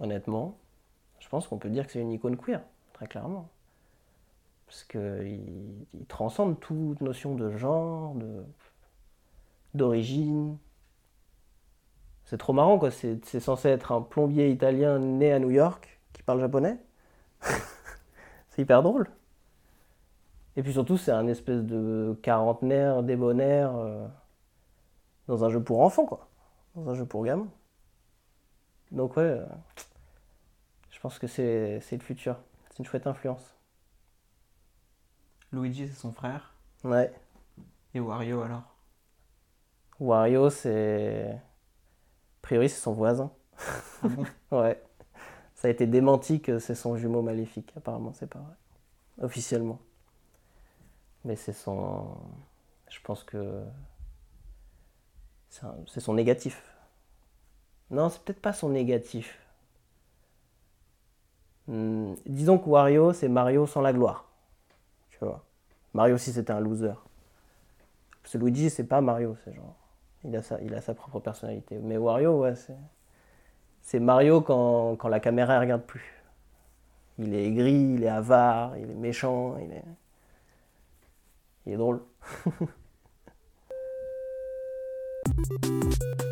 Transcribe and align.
honnêtement, 0.00 0.58
je 1.20 1.28
pense 1.28 1.46
qu'on 1.46 1.58
peut 1.58 1.70
dire 1.70 1.86
que 1.86 1.92
c'est 1.92 2.00
une 2.00 2.12
icône 2.12 2.36
queer, 2.36 2.62
très 2.92 3.06
clairement. 3.06 3.48
Parce 4.66 4.84
qu'il 4.84 5.86
il 5.94 6.06
transcende 6.06 6.60
toute 6.60 7.00
notion 7.00 7.34
de 7.34 7.56
genre, 7.56 8.14
de, 8.14 8.44
d'origine. 9.74 10.58
C'est 12.24 12.38
trop 12.38 12.52
marrant, 12.52 12.78
quoi. 12.78 12.90
C'est, 12.90 13.40
censé 13.40 13.68
être 13.68 13.92
un 13.92 14.02
plombier 14.02 14.50
italien 14.50 14.98
né 14.98 15.32
à 15.32 15.38
New 15.38 15.50
York 15.50 16.00
qui 16.12 16.22
parle 16.22 16.40
japonais. 16.40 16.78
c'est 18.50 18.62
hyper 18.62 18.82
drôle. 18.82 19.08
Et 20.56 20.62
puis 20.62 20.72
surtout, 20.72 20.98
c'est 20.98 21.12
un 21.12 21.26
espèce 21.28 21.62
de 21.62 22.18
quarantenaire, 22.22 23.02
débonnaire, 23.02 23.74
euh, 23.76 24.06
dans 25.28 25.44
un 25.44 25.48
jeu 25.48 25.62
pour 25.62 25.80
enfants, 25.80 26.04
quoi. 26.04 26.28
Dans 26.74 26.90
un 26.90 26.94
jeu 26.94 27.06
pour 27.06 27.24
gamins. 27.24 27.48
Donc 28.90 29.16
ouais, 29.16 29.22
euh, 29.22 29.46
je 30.98 31.02
pense 31.02 31.18
que 31.18 31.26
c'est, 31.26 31.80
c'est 31.80 31.96
le 31.96 32.02
futur. 32.02 32.36
C'est 32.70 32.80
une 32.80 32.84
chouette 32.84 33.06
influence. 33.06 33.56
Luigi, 35.52 35.86
c'est 35.88 35.92
son 35.94 36.10
frère. 36.10 36.54
Ouais. 36.84 37.12
Et 37.92 38.00
Wario, 38.00 38.40
alors? 38.42 38.78
Wario, 40.00 40.50
c'est. 40.50 41.30
A 41.34 41.40
priori, 42.42 42.68
c'est 42.68 42.80
son 42.80 42.92
voisin. 42.94 43.32
Ah 44.02 44.08
bon? 44.08 44.28
Ouais. 44.50 44.80
Ça 45.54 45.68
a 45.68 45.70
été 45.72 45.86
démenti 45.86 46.40
que 46.42 46.58
c'est 46.58 46.74
son 46.76 46.96
jumeau 46.96 47.22
maléfique. 47.22 47.72
Apparemment, 47.76 48.12
c'est 48.14 48.28
pas 48.28 48.40
vrai. 48.40 48.54
Officiellement. 49.22 49.80
Mais 51.24 51.36
c'est 51.36 51.52
son. 51.52 52.16
Je 52.90 52.98
pense 53.02 53.24
que. 53.24 53.62
C'est 55.50 55.64
un- 55.64 55.76
c'est 55.86 56.00
son 56.00 56.14
négatif. 56.14 56.62
Non, 57.90 58.08
c'est 58.08 58.22
peut-être 58.22 58.40
pas 58.40 58.54
son 58.54 58.70
négatif. 58.70 59.38
Hmm, 61.68 62.14
disons 62.24 62.58
que 62.58 62.68
Wario, 62.68 63.12
c'est 63.12 63.28
Mario 63.28 63.66
sans 63.66 63.82
la 63.82 63.92
gloire. 63.92 64.24
Tu 65.10 65.18
vois. 65.20 65.44
Mario, 65.92 66.16
si 66.16 66.32
c'était 66.32 66.52
un 66.52 66.60
loser. 66.60 66.94
Parce 68.22 68.32
que 68.32 68.38
Luigi, 68.38 68.70
c'est 68.70 68.84
pas 68.84 69.00
Mario, 69.02 69.36
c'est 69.44 69.54
genre. 69.54 69.76
Il 70.24 70.34
a, 70.34 70.42
sa, 70.42 70.60
il 70.62 70.74
a 70.74 70.80
sa 70.80 70.94
propre 70.94 71.20
personnalité. 71.20 71.78
Mais 71.78 71.96
Wario, 71.98 72.40
ouais, 72.40 72.54
c'est. 72.56 72.76
C'est 73.82 74.00
Mario 74.00 74.40
quand, 74.40 74.96
quand 74.96 75.08
la 75.08 75.20
caméra 75.20 75.56
ne 75.56 75.60
regarde 75.60 75.82
plus. 75.82 76.22
Il 77.18 77.34
est 77.34 77.46
aigri, 77.46 77.94
il 77.94 78.04
est 78.04 78.08
avare, 78.08 78.76
il 78.76 78.90
est 78.90 78.94
méchant, 78.94 79.56
il 79.58 79.72
est. 79.72 79.84
Il 81.66 81.72
est 81.74 81.76
drôle. 81.76 82.02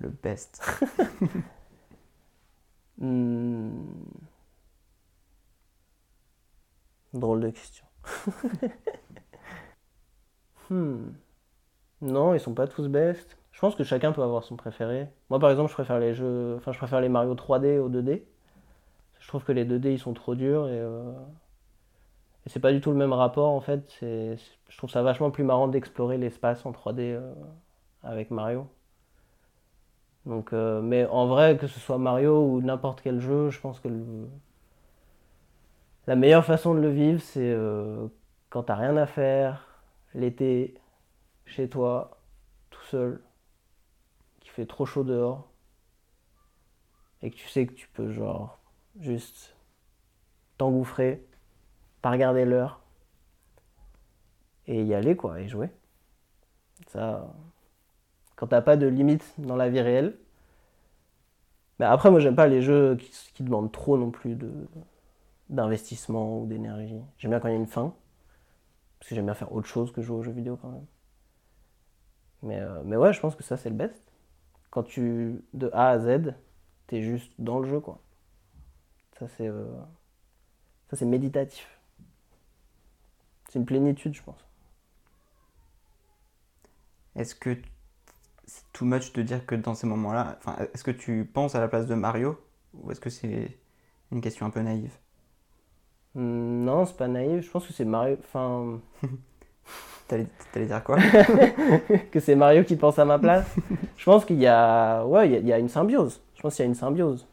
Le 0.00 0.08
best. 0.08 0.62
Hmm. 3.00 3.70
Drôle 7.12 7.40
de 7.40 7.50
question. 7.50 7.84
Hmm. 10.70 11.12
Non, 12.02 12.34
ils 12.34 12.40
sont 12.40 12.54
pas 12.54 12.66
tous 12.68 12.88
best. 12.88 13.38
Je 13.52 13.60
pense 13.60 13.74
que 13.76 13.84
chacun 13.84 14.12
peut 14.12 14.22
avoir 14.22 14.44
son 14.44 14.56
préféré. 14.56 15.08
Moi, 15.30 15.38
par 15.40 15.50
exemple, 15.50 15.70
je 15.70 15.74
préfère 15.74 15.98
les 16.00 16.14
jeux. 16.14 16.56
Enfin, 16.58 16.72
je 16.72 16.78
préfère 16.78 17.00
les 17.00 17.08
Mario 17.08 17.34
3D 17.34 17.78
aux 17.78 17.88
2D. 17.90 18.24
Je 19.20 19.28
trouve 19.28 19.44
que 19.44 19.52
les 19.52 19.64
2D 19.66 19.92
ils 19.94 19.98
sont 20.00 20.14
trop 20.14 20.34
durs 20.36 20.68
et. 20.68 20.80
euh, 20.80 21.12
et 22.46 22.48
c'est 22.48 22.60
pas 22.60 22.72
du 22.72 22.80
tout 22.80 22.90
le 22.90 22.96
même 22.96 23.12
rapport 23.12 23.50
en 23.50 23.60
fait. 23.60 23.96
Je 24.02 24.76
trouve 24.76 24.90
ça 24.90 25.02
vachement 25.02 25.30
plus 25.30 25.44
marrant 25.44 25.68
d'explorer 25.68 26.18
l'espace 26.18 26.64
en 26.66 26.72
3D 26.72 27.12
euh, 27.12 27.32
avec 28.02 28.30
Mario. 28.30 28.68
Donc, 30.28 30.52
euh, 30.52 30.82
mais 30.82 31.06
en 31.06 31.26
vrai, 31.26 31.56
que 31.56 31.66
ce 31.66 31.80
soit 31.80 31.96
Mario 31.96 32.38
ou 32.44 32.60
n'importe 32.60 33.00
quel 33.00 33.18
jeu, 33.18 33.48
je 33.48 33.58
pense 33.60 33.80
que 33.80 33.88
la 36.06 36.16
meilleure 36.16 36.44
façon 36.44 36.74
de 36.74 36.80
le 36.80 36.90
vivre, 36.90 37.20
c'est 37.22 37.50
euh, 37.50 38.06
quand 38.50 38.64
t'as 38.64 38.74
rien 38.74 38.94
à 38.98 39.06
faire, 39.06 39.66
l'été, 40.14 40.74
chez 41.46 41.70
toi, 41.70 42.18
tout 42.68 42.82
seul, 42.84 43.22
qu'il 44.40 44.50
fait 44.50 44.66
trop 44.66 44.84
chaud 44.84 45.02
dehors, 45.02 45.48
et 47.22 47.30
que 47.30 47.36
tu 47.36 47.48
sais 47.48 47.66
que 47.66 47.72
tu 47.72 47.88
peux 47.88 48.12
genre 48.12 48.58
juste 49.00 49.56
t'engouffrer, 50.58 51.24
pas 52.02 52.10
regarder 52.10 52.44
l'heure, 52.44 52.82
et 54.66 54.84
y 54.84 54.92
aller 54.92 55.16
quoi, 55.16 55.40
et 55.40 55.48
jouer. 55.48 55.70
Ça, 56.88 57.34
quand 58.38 58.46
t'as 58.46 58.62
pas 58.62 58.76
de 58.76 58.86
limite 58.86 59.34
dans 59.38 59.56
la 59.56 59.68
vie 59.68 59.80
réelle. 59.80 60.16
Mais 61.80 61.86
après, 61.86 62.10
moi, 62.10 62.20
j'aime 62.20 62.36
pas 62.36 62.46
les 62.46 62.62
jeux 62.62 62.96
qui, 63.34 63.42
demandent 63.42 63.72
trop 63.72 63.98
non 63.98 64.10
plus 64.10 64.36
de 64.36 64.50
d'investissement 65.48 66.40
ou 66.40 66.46
d'énergie. 66.46 67.00
J'aime 67.18 67.30
bien 67.30 67.40
quand 67.40 67.48
il 67.48 67.52
y 67.52 67.54
a 67.54 67.58
une 67.58 67.66
fin, 67.66 67.94
parce 68.98 69.08
que 69.08 69.14
j'aime 69.14 69.24
bien 69.24 69.34
faire 69.34 69.52
autre 69.52 69.66
chose 69.66 69.90
que 69.92 70.02
jouer 70.02 70.18
aux 70.18 70.22
jeux 70.22 70.32
vidéo 70.32 70.56
quand 70.60 70.68
même. 70.68 70.86
Mais, 72.42 72.60
euh, 72.60 72.82
mais 72.84 72.96
ouais, 72.96 73.12
je 73.12 73.20
pense 73.20 73.34
que 73.34 73.42
ça, 73.42 73.56
c'est 73.56 73.70
le 73.70 73.74
best. 73.74 74.00
Quand 74.70 74.82
tu, 74.84 75.42
de 75.54 75.70
A 75.72 75.88
à 75.88 75.98
Z, 75.98 76.34
t'es 76.86 77.02
juste 77.02 77.32
dans 77.38 77.58
le 77.58 77.68
jeu, 77.68 77.80
quoi. 77.80 78.00
Ça, 79.18 79.26
c'est 79.26 79.48
euh, 79.48 79.66
ça, 80.90 80.96
c'est 80.96 81.06
méditatif. 81.06 81.80
C'est 83.48 83.58
une 83.58 83.66
plénitude, 83.66 84.14
je 84.14 84.22
pense. 84.22 84.44
Est-ce 87.16 87.34
que 87.34 87.56
c'est 88.48 88.64
too 88.72 88.84
much 88.86 89.12
de 89.14 89.22
dire 89.22 89.46
que 89.46 89.54
dans 89.56 89.74
ces 89.76 89.86
moments-là, 89.86 90.38
enfin, 90.40 90.56
est-ce 90.74 90.84
que 90.84 90.90
tu 90.92 91.24
penses 91.32 91.54
à 91.54 91.60
la 91.60 91.68
place 91.68 91.86
de 91.86 91.94
Mario 91.94 92.38
ou 92.74 92.90
est-ce 92.92 93.00
que 93.00 93.10
c'est 93.10 93.58
une 94.12 94.20
question 94.22 94.46
un 94.46 94.50
peu 94.50 94.60
naïve? 94.62 94.92
Hmm, 96.14 96.64
Non, 96.64 96.84
c'est 96.86 96.96
pas 96.96 97.08
naïf. 97.08 97.44
Je 97.46 97.50
pense 97.50 97.66
que 97.66 97.72
c'est 97.72 97.84
Mario. 97.84 98.16
Enfin. 98.20 98.80
T'allais 100.08 100.26
t'allais 100.52 100.66
dire 100.66 100.82
quoi? 100.82 100.96
Que 102.12 102.20
c'est 102.20 102.34
Mario 102.34 102.64
qui 102.64 102.76
pense 102.76 102.98
à 102.98 103.04
ma 103.04 103.18
place. 103.18 103.60
je 103.96 104.04
pense 104.04 104.24
qu'il 104.24 104.38
y 104.38 104.46
a, 104.46 105.04
ouais, 105.06 105.28
il 105.28 105.32
y 105.32 105.36
a, 105.36 105.38
il 105.40 105.46
y 105.46 105.52
a 105.52 105.58
une 105.58 105.68
symbiose. 105.68 106.22
Je 106.34 106.42
pense 106.42 106.54
qu'il 106.56 106.64
y 106.64 106.66
a 106.66 106.68
une 106.68 106.74
symbiose. 106.74 107.26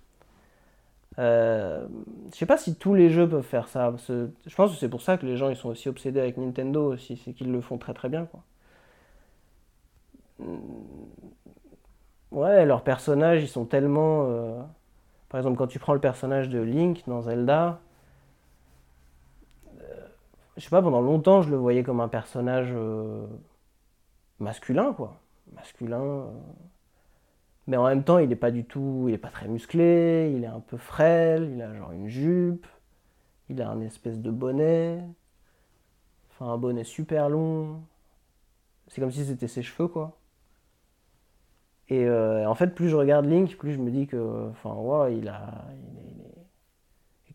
Euh, 1.18 1.88
je 2.34 2.38
sais 2.38 2.46
pas 2.46 2.58
si 2.58 2.76
tous 2.76 2.94
les 2.94 3.10
jeux 3.10 3.28
peuvent 3.30 3.42
faire 3.44 3.68
ça. 3.70 3.92
parce 3.92 4.08
que 4.08 4.32
je 4.46 4.56
pense 4.56 4.72
que 4.72 4.78
c'est 4.78 4.90
pour 4.90 5.02
ça 5.02 5.18
que 5.18 5.26
les 5.26 5.38
gens 5.38 5.50
ils 5.50 5.56
sont 5.56 5.70
aussi 5.70 5.88
obsédés 5.90 6.20
avec 6.20 6.38
Nintendo 6.38 6.92
aussi, 6.94 7.16
c'est 7.24 7.34
qu'ils 7.34 7.52
le 7.52 7.62
font 7.62 7.78
très 7.78 7.94
très 7.94 8.10
bien 8.10 8.26
quoi. 8.26 8.42
Hmm, 10.40 11.26
Ouais, 12.32 12.66
leurs 12.68 12.84
personnages 12.84 13.42
ils 13.44 13.48
sont 13.48 13.66
tellement. 13.66 14.26
euh, 14.28 14.62
Par 15.30 15.40
exemple, 15.40 15.58
quand 15.58 15.68
tu 15.68 15.80
prends 15.80 15.94
le 15.96 16.02
personnage 16.02 16.50
de 16.50 16.60
Link 16.62 17.04
dans 17.08 17.22
Zelda, 17.24 17.80
je 20.58 20.64
sais 20.64 20.70
pas, 20.70 20.82
pendant 20.82 21.02
longtemps, 21.02 21.42
je 21.42 21.50
le 21.50 21.58
voyais 21.58 21.84
comme 21.84 22.00
un 22.00 22.08
personnage 22.08 22.70
euh, 22.74 23.26
masculin, 24.40 24.94
quoi. 24.94 25.20
Masculin. 25.54 26.02
euh. 26.02 26.32
Mais 27.68 27.78
en 27.78 27.86
même 27.86 28.04
temps, 28.04 28.18
il 28.20 28.32
est 28.32 28.36
pas 28.36 28.52
du 28.52 28.66
tout. 28.66 29.06
Il 29.08 29.14
est 29.14 29.18
pas 29.20 29.30
très 29.30 29.48
musclé, 29.48 30.34
il 30.36 30.44
est 30.44 30.48
un 30.48 30.60
peu 30.60 30.78
frêle, 30.78 31.52
il 31.56 31.62
a 31.62 31.74
genre 31.76 31.92
une 31.92 32.08
jupe, 32.08 32.68
il 33.50 33.62
a 33.62 33.70
un 33.70 33.82
espèce 33.82 34.20
de 34.22 34.32
bonnet. 34.32 35.04
Enfin, 36.32 36.52
un 36.52 36.58
bonnet 36.60 36.84
super 36.84 37.30
long. 37.30 37.82
C'est 38.88 39.00
comme 39.00 39.12
si 39.12 39.24
c'était 39.26 39.48
ses 39.48 39.62
cheveux, 39.62 39.88
quoi. 39.88 40.18
Et 41.90 42.06
euh, 42.06 42.50
en 42.50 42.56
fait, 42.56 42.74
plus 42.76 42.90
je 42.90 42.96
regarde 42.96 43.26
Link, 43.26 43.58
plus 43.58 43.74
je 43.74 43.80
me 43.80 43.92
dis 43.92 44.08
que. 44.08 44.50
Enfin, 44.52 44.74
ouais, 44.74 45.18
il 45.18 45.28
est, 45.28 45.34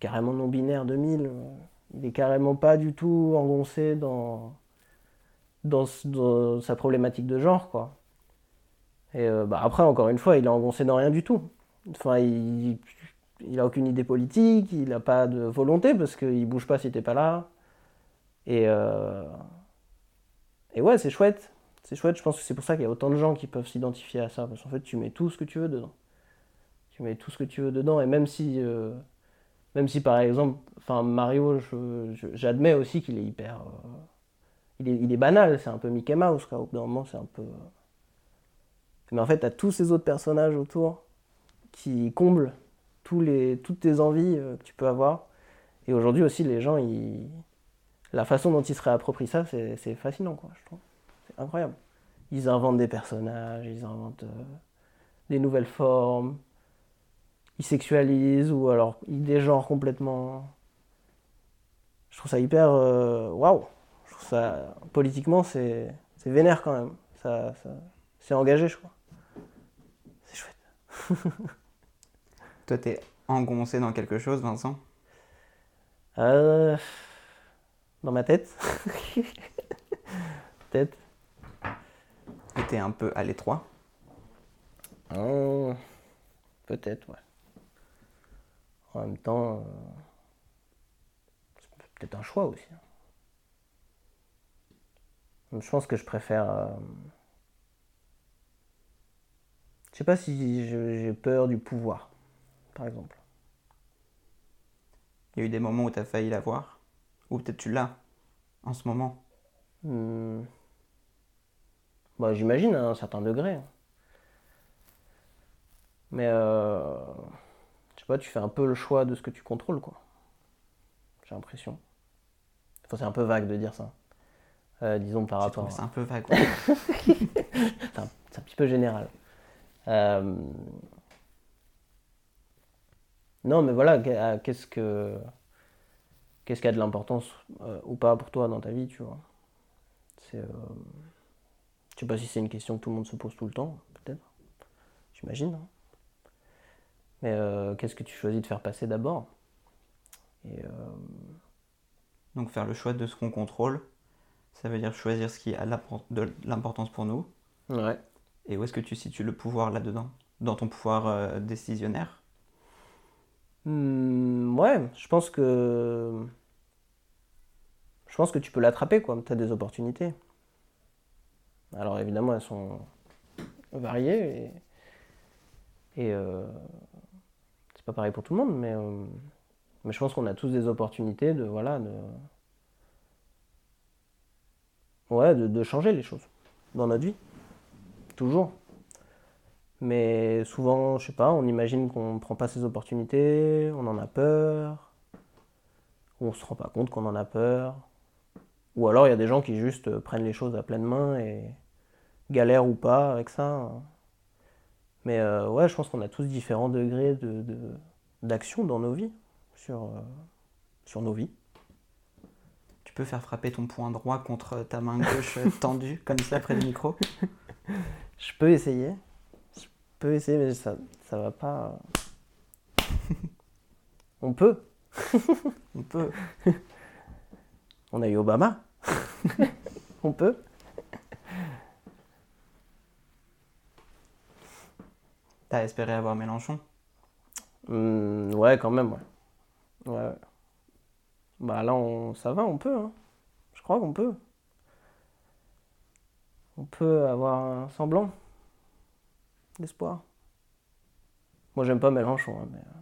carrément 0.01 0.33
non-binaire 0.33 0.85
2000. 0.85 1.27
euh. 1.27 1.31
Il 1.95 2.05
est 2.05 2.13
carrément 2.13 2.55
pas 2.55 2.77
du 2.77 2.93
tout 2.95 3.35
engoncé 3.37 3.97
dans, 3.97 4.55
dans, 5.65 5.87
sa 6.61 6.77
problématique 6.77 7.27
de 7.27 7.39
genre, 7.39 7.71
quoi. 7.71 7.97
Et 9.15 9.29
euh, 9.29 9.45
bah, 9.47 9.61
après, 9.63 9.83
encore 9.83 10.09
une 10.09 10.19
fois, 10.19 10.37
il 10.37 10.45
est 10.45 10.49
engoncé 10.49 10.85
dans 10.85 10.97
rien 10.97 11.11
du 11.11 11.25
tout. 11.25 11.51
Enfin, 11.91 12.19
il, 12.19 12.79
il 13.41 13.61
a 13.61 13.67
aucune 13.67 13.87
idée 13.87 14.05
politique, 14.05 14.73
il 14.73 14.93
a 14.93 15.01
pas 15.01 15.27
de 15.27 15.41
volonté 15.41 15.95
parce 15.95 16.17
qu'il 16.17 16.47
bouge 16.47 16.67
pas 16.67 16.79
si 16.79 16.91
t'es 16.93 17.03
pas 17.03 17.15
là. 17.15 17.49
Et, 18.47 18.65
euh, 18.69 19.25
et 20.75 20.81
ouais, 20.81 20.99
c'est 20.99 21.11
chouette. 21.11 21.51
C'est 21.91 21.97
chouette, 21.97 22.17
je 22.17 22.23
pense 22.23 22.39
que 22.39 22.43
c'est 22.45 22.55
pour 22.55 22.65
ça 22.65 22.77
qu'il 22.77 22.85
y 22.85 22.87
a 22.87 22.91
autant 22.91 23.11
de 23.11 23.17
gens 23.17 23.35
qui 23.35 23.47
peuvent 23.49 23.67
s'identifier 23.69 24.21
à 24.21 24.31
ça. 24.31 24.47
Parce 24.47 24.63
qu'en 24.63 24.71
fait, 24.71 24.81
tu 24.83 24.97
mets 24.97 25.11
tout 25.11 25.29
ce 25.31 25.37
que 25.39 25.45
tu 25.45 25.59
veux 25.59 25.69
dedans. 25.69 25.93
Tu 26.93 27.03
mets 27.03 27.17
tout 27.17 27.31
ce 27.31 27.39
que 27.39 27.45
tu 27.45 27.63
veux 27.63 27.73
dedans, 27.73 28.01
et 28.01 28.07
même 28.07 28.27
si 28.27 28.61
euh, 28.61 28.95
Même 29.75 29.89
si 29.89 30.03
par 30.03 30.19
exemple, 30.21 30.59
enfin 30.79 31.03
Mario, 31.03 31.61
j'admets 32.35 32.75
aussi 32.75 33.03
qu'il 33.03 33.19
est 33.19 33.25
hyper. 33.25 33.57
euh, 33.63 33.89
il, 34.81 34.89
est, 34.89 34.97
il 34.97 35.13
est 35.13 35.17
banal, 35.17 35.59
c'est 35.61 35.71
un 35.71 35.79
peu 35.79 35.89
Mickey 35.91 36.15
Mouse, 36.17 36.47
quoi. 36.47 36.59
Au 36.59 36.67
bout 36.67 36.77
d'un 36.77 36.83
moment, 36.83 37.05
c'est 37.05 37.19
un 37.19 37.27
peu. 37.35 37.43
euh, 37.43 37.69
Mais 39.13 39.21
en 39.21 39.27
fait, 39.27 39.39
t'as 39.39 39.51
tous 39.51 39.73
ces 39.73 39.93
autres 39.93 40.05
personnages 40.05 40.57
autour 40.57 41.03
qui 41.73 42.13
comblent 42.15 42.53
tous 43.05 43.21
les, 43.21 43.59
toutes 43.61 43.81
tes 43.81 44.01
envies 44.01 44.37
que 44.37 44.65
tu 44.65 44.75
peux 44.75 44.89
avoir. 44.89 45.27
Et 45.89 45.95
aujourd'hui 45.95 46.23
aussi, 46.25 46.45
les 46.45 46.61
gens, 46.63 46.79
ils... 46.79 47.29
la 48.13 48.25
façon 48.25 48.53
dont 48.53 48.63
ils 48.63 48.75
se 48.77 48.83
réapproprient 48.83 49.27
ça, 49.29 49.45
c'est 49.47 49.77
c'est 49.79 49.95
fascinant, 49.97 50.37
quoi, 50.37 50.51
je 50.61 50.65
trouve. 50.67 50.81
C'est 51.37 51.43
incroyable. 51.43 51.75
Ils 52.33 52.49
inventent 52.49 52.79
des 52.79 52.89
personnages, 52.89 53.67
ils 53.67 53.85
inventent 53.85 54.25
euh, 54.25 54.45
des 55.31 55.39
nouvelles 55.39 55.67
formes, 55.67 56.39
ils 57.61 57.65
sexualisent 57.65 58.51
ou 58.51 58.71
alors 58.71 58.99
ils 59.07 59.23
dégenrent 59.23 59.69
complètement. 59.69 60.53
Je 62.11 62.19
trouve 62.19 62.31
ça 62.31 62.39
hyper. 62.41 62.69
euh, 62.71 63.31
Waouh! 63.33 63.65
Je 64.07 64.13
trouve 64.15 64.27
ça. 64.29 64.75
Politiquement, 64.93 65.43
c'est 65.43 65.95
c'est 66.17 66.31
vénère 66.31 66.63
quand 66.63 66.73
même. 66.73 66.91
Ça, 67.23 67.55
ça... 67.63 67.71
C'est 68.19 68.35
engagé, 68.35 68.69
je 68.69 68.77
crois. 68.77 68.91
C'est 70.25 70.37
chouette. 70.37 70.57
Toi, 72.67 72.79
t'es 72.79 73.01
engoncé 73.29 73.81
dans 73.81 73.93
quelque 73.93 74.19
chose, 74.19 74.41
Vincent? 74.41 74.79
Euh, 76.19 76.77
Dans 78.03 78.13
ma 78.13 78.25
tête. 78.25 78.49
Peut-être. 80.71 80.97
T'es 82.69 82.79
un 82.79 82.91
peu 82.93 83.13
à 83.17 83.25
l'étroit 83.25 83.67
Oh, 85.17 85.75
Peut-être, 86.67 87.09
ouais. 87.11 87.19
En 88.95 89.01
même 89.01 89.19
temps, 89.19 89.57
euh, 89.59 89.63
c'est 91.81 91.91
peut-être 91.95 92.15
un 92.17 92.23
choix 92.23 92.45
aussi. 92.45 92.65
Je 95.53 95.69
pense 95.71 95.87
que 95.87 95.97
je 95.97 96.05
préfère. 96.05 96.49
euh, 96.51 96.67
Je 99.93 99.99
sais 99.99 100.05
pas 100.05 100.17
si 100.17 100.69
j'ai 100.69 101.13
peur 101.13 101.49
du 101.49 101.59
pouvoir, 101.59 102.11
par 102.75 102.87
exemple. 102.87 103.17
Il 105.37 105.41
y 105.41 105.43
a 105.43 105.47
eu 105.47 105.49
des 105.49 105.59
moments 105.61 105.85
où 105.85 105.91
t'as 105.91 106.05
failli 106.05 106.31
l'avoir 106.31 106.79
Ou 107.31 107.39
peut-être 107.39 107.57
tu 107.59 107.71
l'as 107.73 107.97
en 108.65 108.73
ce 108.75 108.87
moment 108.89 109.25
Hmm. 109.85 110.43
Bah, 112.21 112.35
j'imagine 112.35 112.77
à 112.77 112.85
un 112.85 112.95
certain 112.95 113.21
degré. 113.21 113.59
Mais 116.11 116.27
euh, 116.27 116.97
je 117.97 118.01
sais 118.01 118.07
pas, 118.07 118.19
tu 118.19 118.29
fais 118.29 118.39
un 118.41 118.49
peu 118.49 118.67
le 118.67 118.75
choix 118.75 119.05
de 119.05 119.15
ce 119.15 119.23
que 119.23 119.31
tu 119.31 119.43
contrôles, 119.43 119.81
quoi. 119.81 120.01
J'ai 121.29 121.35
l'impression. 121.35 121.79
Enfin, 122.87 122.97
c'est 122.97 123.05
un 123.05 123.13
peu 123.13 123.23
vague 123.23 123.47
de 123.47 123.57
dire 123.57 123.75
ça. 123.75 123.93
Euh, 124.83 124.99
disons 124.99 125.27
par 125.27 125.41
rapport. 125.41 125.69
trouvé 125.69 125.71
ça 125.71 125.85
un 125.85 125.89
peu 125.89 126.03
vague. 126.03 126.25
C'est 126.35 127.99
un, 127.99 128.09
c'est 128.31 128.39
un 128.39 128.43
petit 128.43 128.57
peu 128.57 128.67
général. 128.67 129.09
Euh, 129.89 130.35
Non, 133.45 133.63
mais 133.63 133.73
voilà, 133.73 133.99
qu'est- 133.99 134.41
qu'est-ce 134.43 134.67
que 134.67 135.19
qu'est-ce 136.45 136.61
qui 136.63 136.69
a 136.69 136.73
de 136.73 136.79
l'importance 136.79 137.27
euh, 137.63 137.81
ou 137.85 137.97
pas 137.97 138.17
pour 138.17 138.31
toi 138.31 138.49
dans 138.49 138.61
ta 138.61 138.71
vie, 138.71 138.87
tu 138.89 139.03
vois? 139.03 139.19
C'est, 140.31 140.43
je 142.01 142.07
sais 142.07 142.09
pas 142.09 142.17
si 142.17 142.27
c'est 142.27 142.41
une 142.41 142.49
question 142.49 142.79
que 142.79 142.85
tout 142.85 142.89
le 142.89 142.97
monde 142.97 143.07
se 143.07 143.15
pose 143.15 143.37
tout 143.37 143.45
le 143.45 143.53
temps, 143.53 143.77
peut-être. 143.93 144.33
J'imagine. 145.13 145.53
hein. 145.55 145.69
Mais 147.21 147.33
euh, 147.33 147.75
qu'est-ce 147.75 147.95
que 147.95 148.03
tu 148.03 148.17
choisis 148.17 148.41
de 148.41 148.47
faire 148.47 148.63
passer 148.63 148.87
d'abord? 148.87 149.27
Et 150.47 150.65
euh, 150.65 150.71
Donc 152.37 152.51
faire 152.51 152.65
le 152.65 152.73
choix 152.73 152.95
de 152.95 153.07
ce 153.07 153.15
qu'on 153.17 153.31
contrôle, 153.31 153.83
ça 154.55 154.71
veut 154.71 154.79
dire 154.79 154.95
choisir 154.95 155.31
ce 155.31 155.39
qui 155.39 155.55
a 155.55 155.67
de 155.67 156.33
l'importance 156.45 156.91
pour 156.91 157.05
nous. 157.05 157.27
ouais. 157.69 157.99
Et 158.47 158.57
où 158.59 158.65
est-ce 158.65 158.73
que 158.75 158.81
tu 158.81 158.97
situes 158.97 159.25
le 159.25 159.35
pouvoir 159.35 159.71
là-dedans? 159.71 160.11
Dans 160.41 160.55
ton 160.57 160.69
pouvoir 160.69 161.07
euh, 161.07 161.41
décisionnaire? 161.41 162.23
Hmm, 163.65 164.59
ouais, 164.59 164.89
je 164.97 165.09
pense 165.09 165.31
que. 165.31 166.27
Je 168.09 168.17
pense 168.17 168.31
que 168.31 168.39
tu 168.39 168.53
peux 168.53 168.61
l'attraper, 168.61 169.01
quoi. 169.01 169.23
Tu 169.25 169.33
as 169.33 169.37
des 169.37 169.53
opportunités. 169.53 170.13
Alors 171.77 171.99
évidemment, 171.99 172.35
elles 172.35 172.41
sont 172.41 172.81
variées 173.73 174.53
et. 175.97 176.13
Euh, 176.13 176.47
C'est 177.75 177.85
pas 177.85 177.93
pareil 177.93 178.13
pour 178.13 178.23
tout 178.23 178.35
le 178.35 178.45
monde, 178.45 178.57
mais. 178.59 178.73
euh, 178.75 179.05
Mais 179.85 179.93
je 179.93 179.99
pense 179.99 180.15
qu'on 180.15 180.27
a 180.27 180.35
tous 180.35 180.51
des 180.51 180.69
opportunités 180.69 181.35
de. 181.35 181.45
Voilà, 181.45 181.79
de. 181.79 181.91
Ouais, 185.11 185.35
changer 185.65 185.93
les 185.93 186.03
choses 186.03 186.27
dans 186.75 186.87
notre 186.87 187.05
vie. 187.05 187.15
Toujours. 188.17 188.53
Mais 189.81 190.45
souvent, 190.45 190.99
je 190.99 191.07
sais 191.07 191.13
pas, 191.13 191.31
on 191.33 191.47
imagine 191.47 191.91
qu'on 191.91 192.19
prend 192.19 192.35
pas 192.37 192.49
ces 192.49 192.65
opportunités, 192.65 193.71
on 193.75 193.87
en 193.87 193.99
a 193.99 194.07
peur, 194.07 194.93
on 196.21 196.33
se 196.33 196.45
rend 196.45 196.55
pas 196.55 196.69
compte 196.73 196.91
qu'on 196.91 197.07
en 197.07 197.15
a 197.17 197.25
peur. 197.25 197.75
Ou 198.77 198.89
alors 198.89 199.07
il 199.07 199.11
y 199.11 199.13
a 199.13 199.17
des 199.17 199.27
gens 199.27 199.43
qui 199.43 199.59
juste 199.59 199.89
euh, 199.89 200.01
prennent 200.01 200.25
les 200.25 200.33
choses 200.33 200.55
à 200.57 200.63
pleine 200.63 200.83
main 200.85 201.19
et 201.19 201.43
galèrent 202.31 202.67
ou 202.67 202.75
pas 202.75 203.13
avec 203.13 203.29
ça. 203.29 203.73
Mais 205.05 205.19
euh, 205.19 205.49
ouais, 205.49 205.69
je 205.69 205.75
pense 205.75 205.89
qu'on 205.89 206.01
a 206.03 206.09
tous 206.09 206.25
différents 206.25 206.69
degrés 206.69 207.15
de, 207.17 207.43
de- 207.43 207.75
d'action 208.23 208.65
dans 208.65 208.79
nos 208.79 208.93
vies, 208.93 209.11
sur, 209.57 209.83
euh, 209.85 210.01
sur 210.85 211.03
nos 211.03 211.13
vies. 211.13 211.31
Tu 212.85 212.93
peux 212.93 213.05
faire 213.05 213.23
frapper 213.23 213.51
ton 213.51 213.67
poing 213.67 213.91
droit 213.91 214.19
contre 214.23 214.63
ta 214.63 214.81
main 214.81 214.99
gauche 214.99 215.39
tendue, 215.61 216.03
comme 216.05 216.19
ça, 216.19 216.39
près 216.41 216.55
du 216.57 216.67
micro 216.67 216.97
Je 218.19 218.33
peux 218.39 218.51
essayer, 218.51 218.95
je 219.59 219.67
peux 219.99 220.15
essayer, 220.15 220.39
mais 220.39 220.55
ça, 220.55 220.77
ça 221.03 221.19
va 221.19 221.31
pas. 221.31 221.79
on 224.23 224.33
peut. 224.33 224.63
On 225.75 225.83
peut. 225.83 226.11
On 227.93 228.03
a 228.03 228.09
eu 228.09 228.17
Obama. 228.17 228.61
on 230.03 230.13
peut. 230.13 230.37
T'as 235.51 235.65
espéré 235.65 235.93
avoir 235.93 236.15
Mélenchon? 236.17 236.59
Hmm, 237.69 238.35
ouais, 238.35 238.59
quand 238.59 238.71
même, 238.71 238.93
ouais. 238.93 238.99
Ouais. 239.87 240.13
Bah 241.41 241.63
là, 241.65 241.75
on... 241.75 242.15
ça 242.15 242.33
va, 242.33 242.45
on 242.45 242.57
peut. 242.59 242.77
hein. 242.77 242.93
Je 243.55 243.63
crois 243.63 243.81
qu'on 243.81 243.93
peut. 243.93 244.15
On 246.57 246.65
peut 246.65 247.09
avoir 247.09 247.39
un 247.65 247.69
semblant 247.71 248.13
d'espoir. 249.59 250.03
Moi, 251.55 251.65
j'aime 251.65 251.79
pas 251.79 251.91
Mélenchon, 251.93 252.41
hein, 252.41 252.49
mais... 252.51 252.59
euh, 252.59 252.81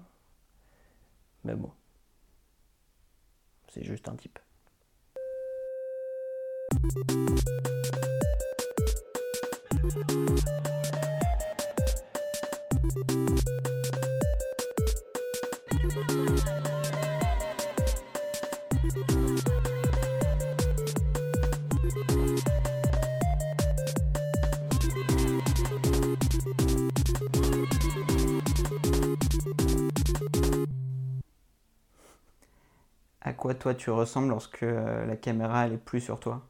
Mais 1.44 1.54
bon. 1.54 1.70
C'est 3.68 3.84
juste 3.84 4.08
un 4.08 4.16
type. 4.16 4.38
À 33.20 33.32
quoi 33.32 33.54
toi 33.54 33.74
tu 33.74 33.90
ressembles 33.90 34.28
lorsque 34.28 34.62
euh, 34.62 35.04
la 35.06 35.16
caméra 35.16 35.66
elle 35.66 35.74
est 35.74 35.76
plus 35.76 36.00
sur 36.00 36.18
toi? 36.18 36.42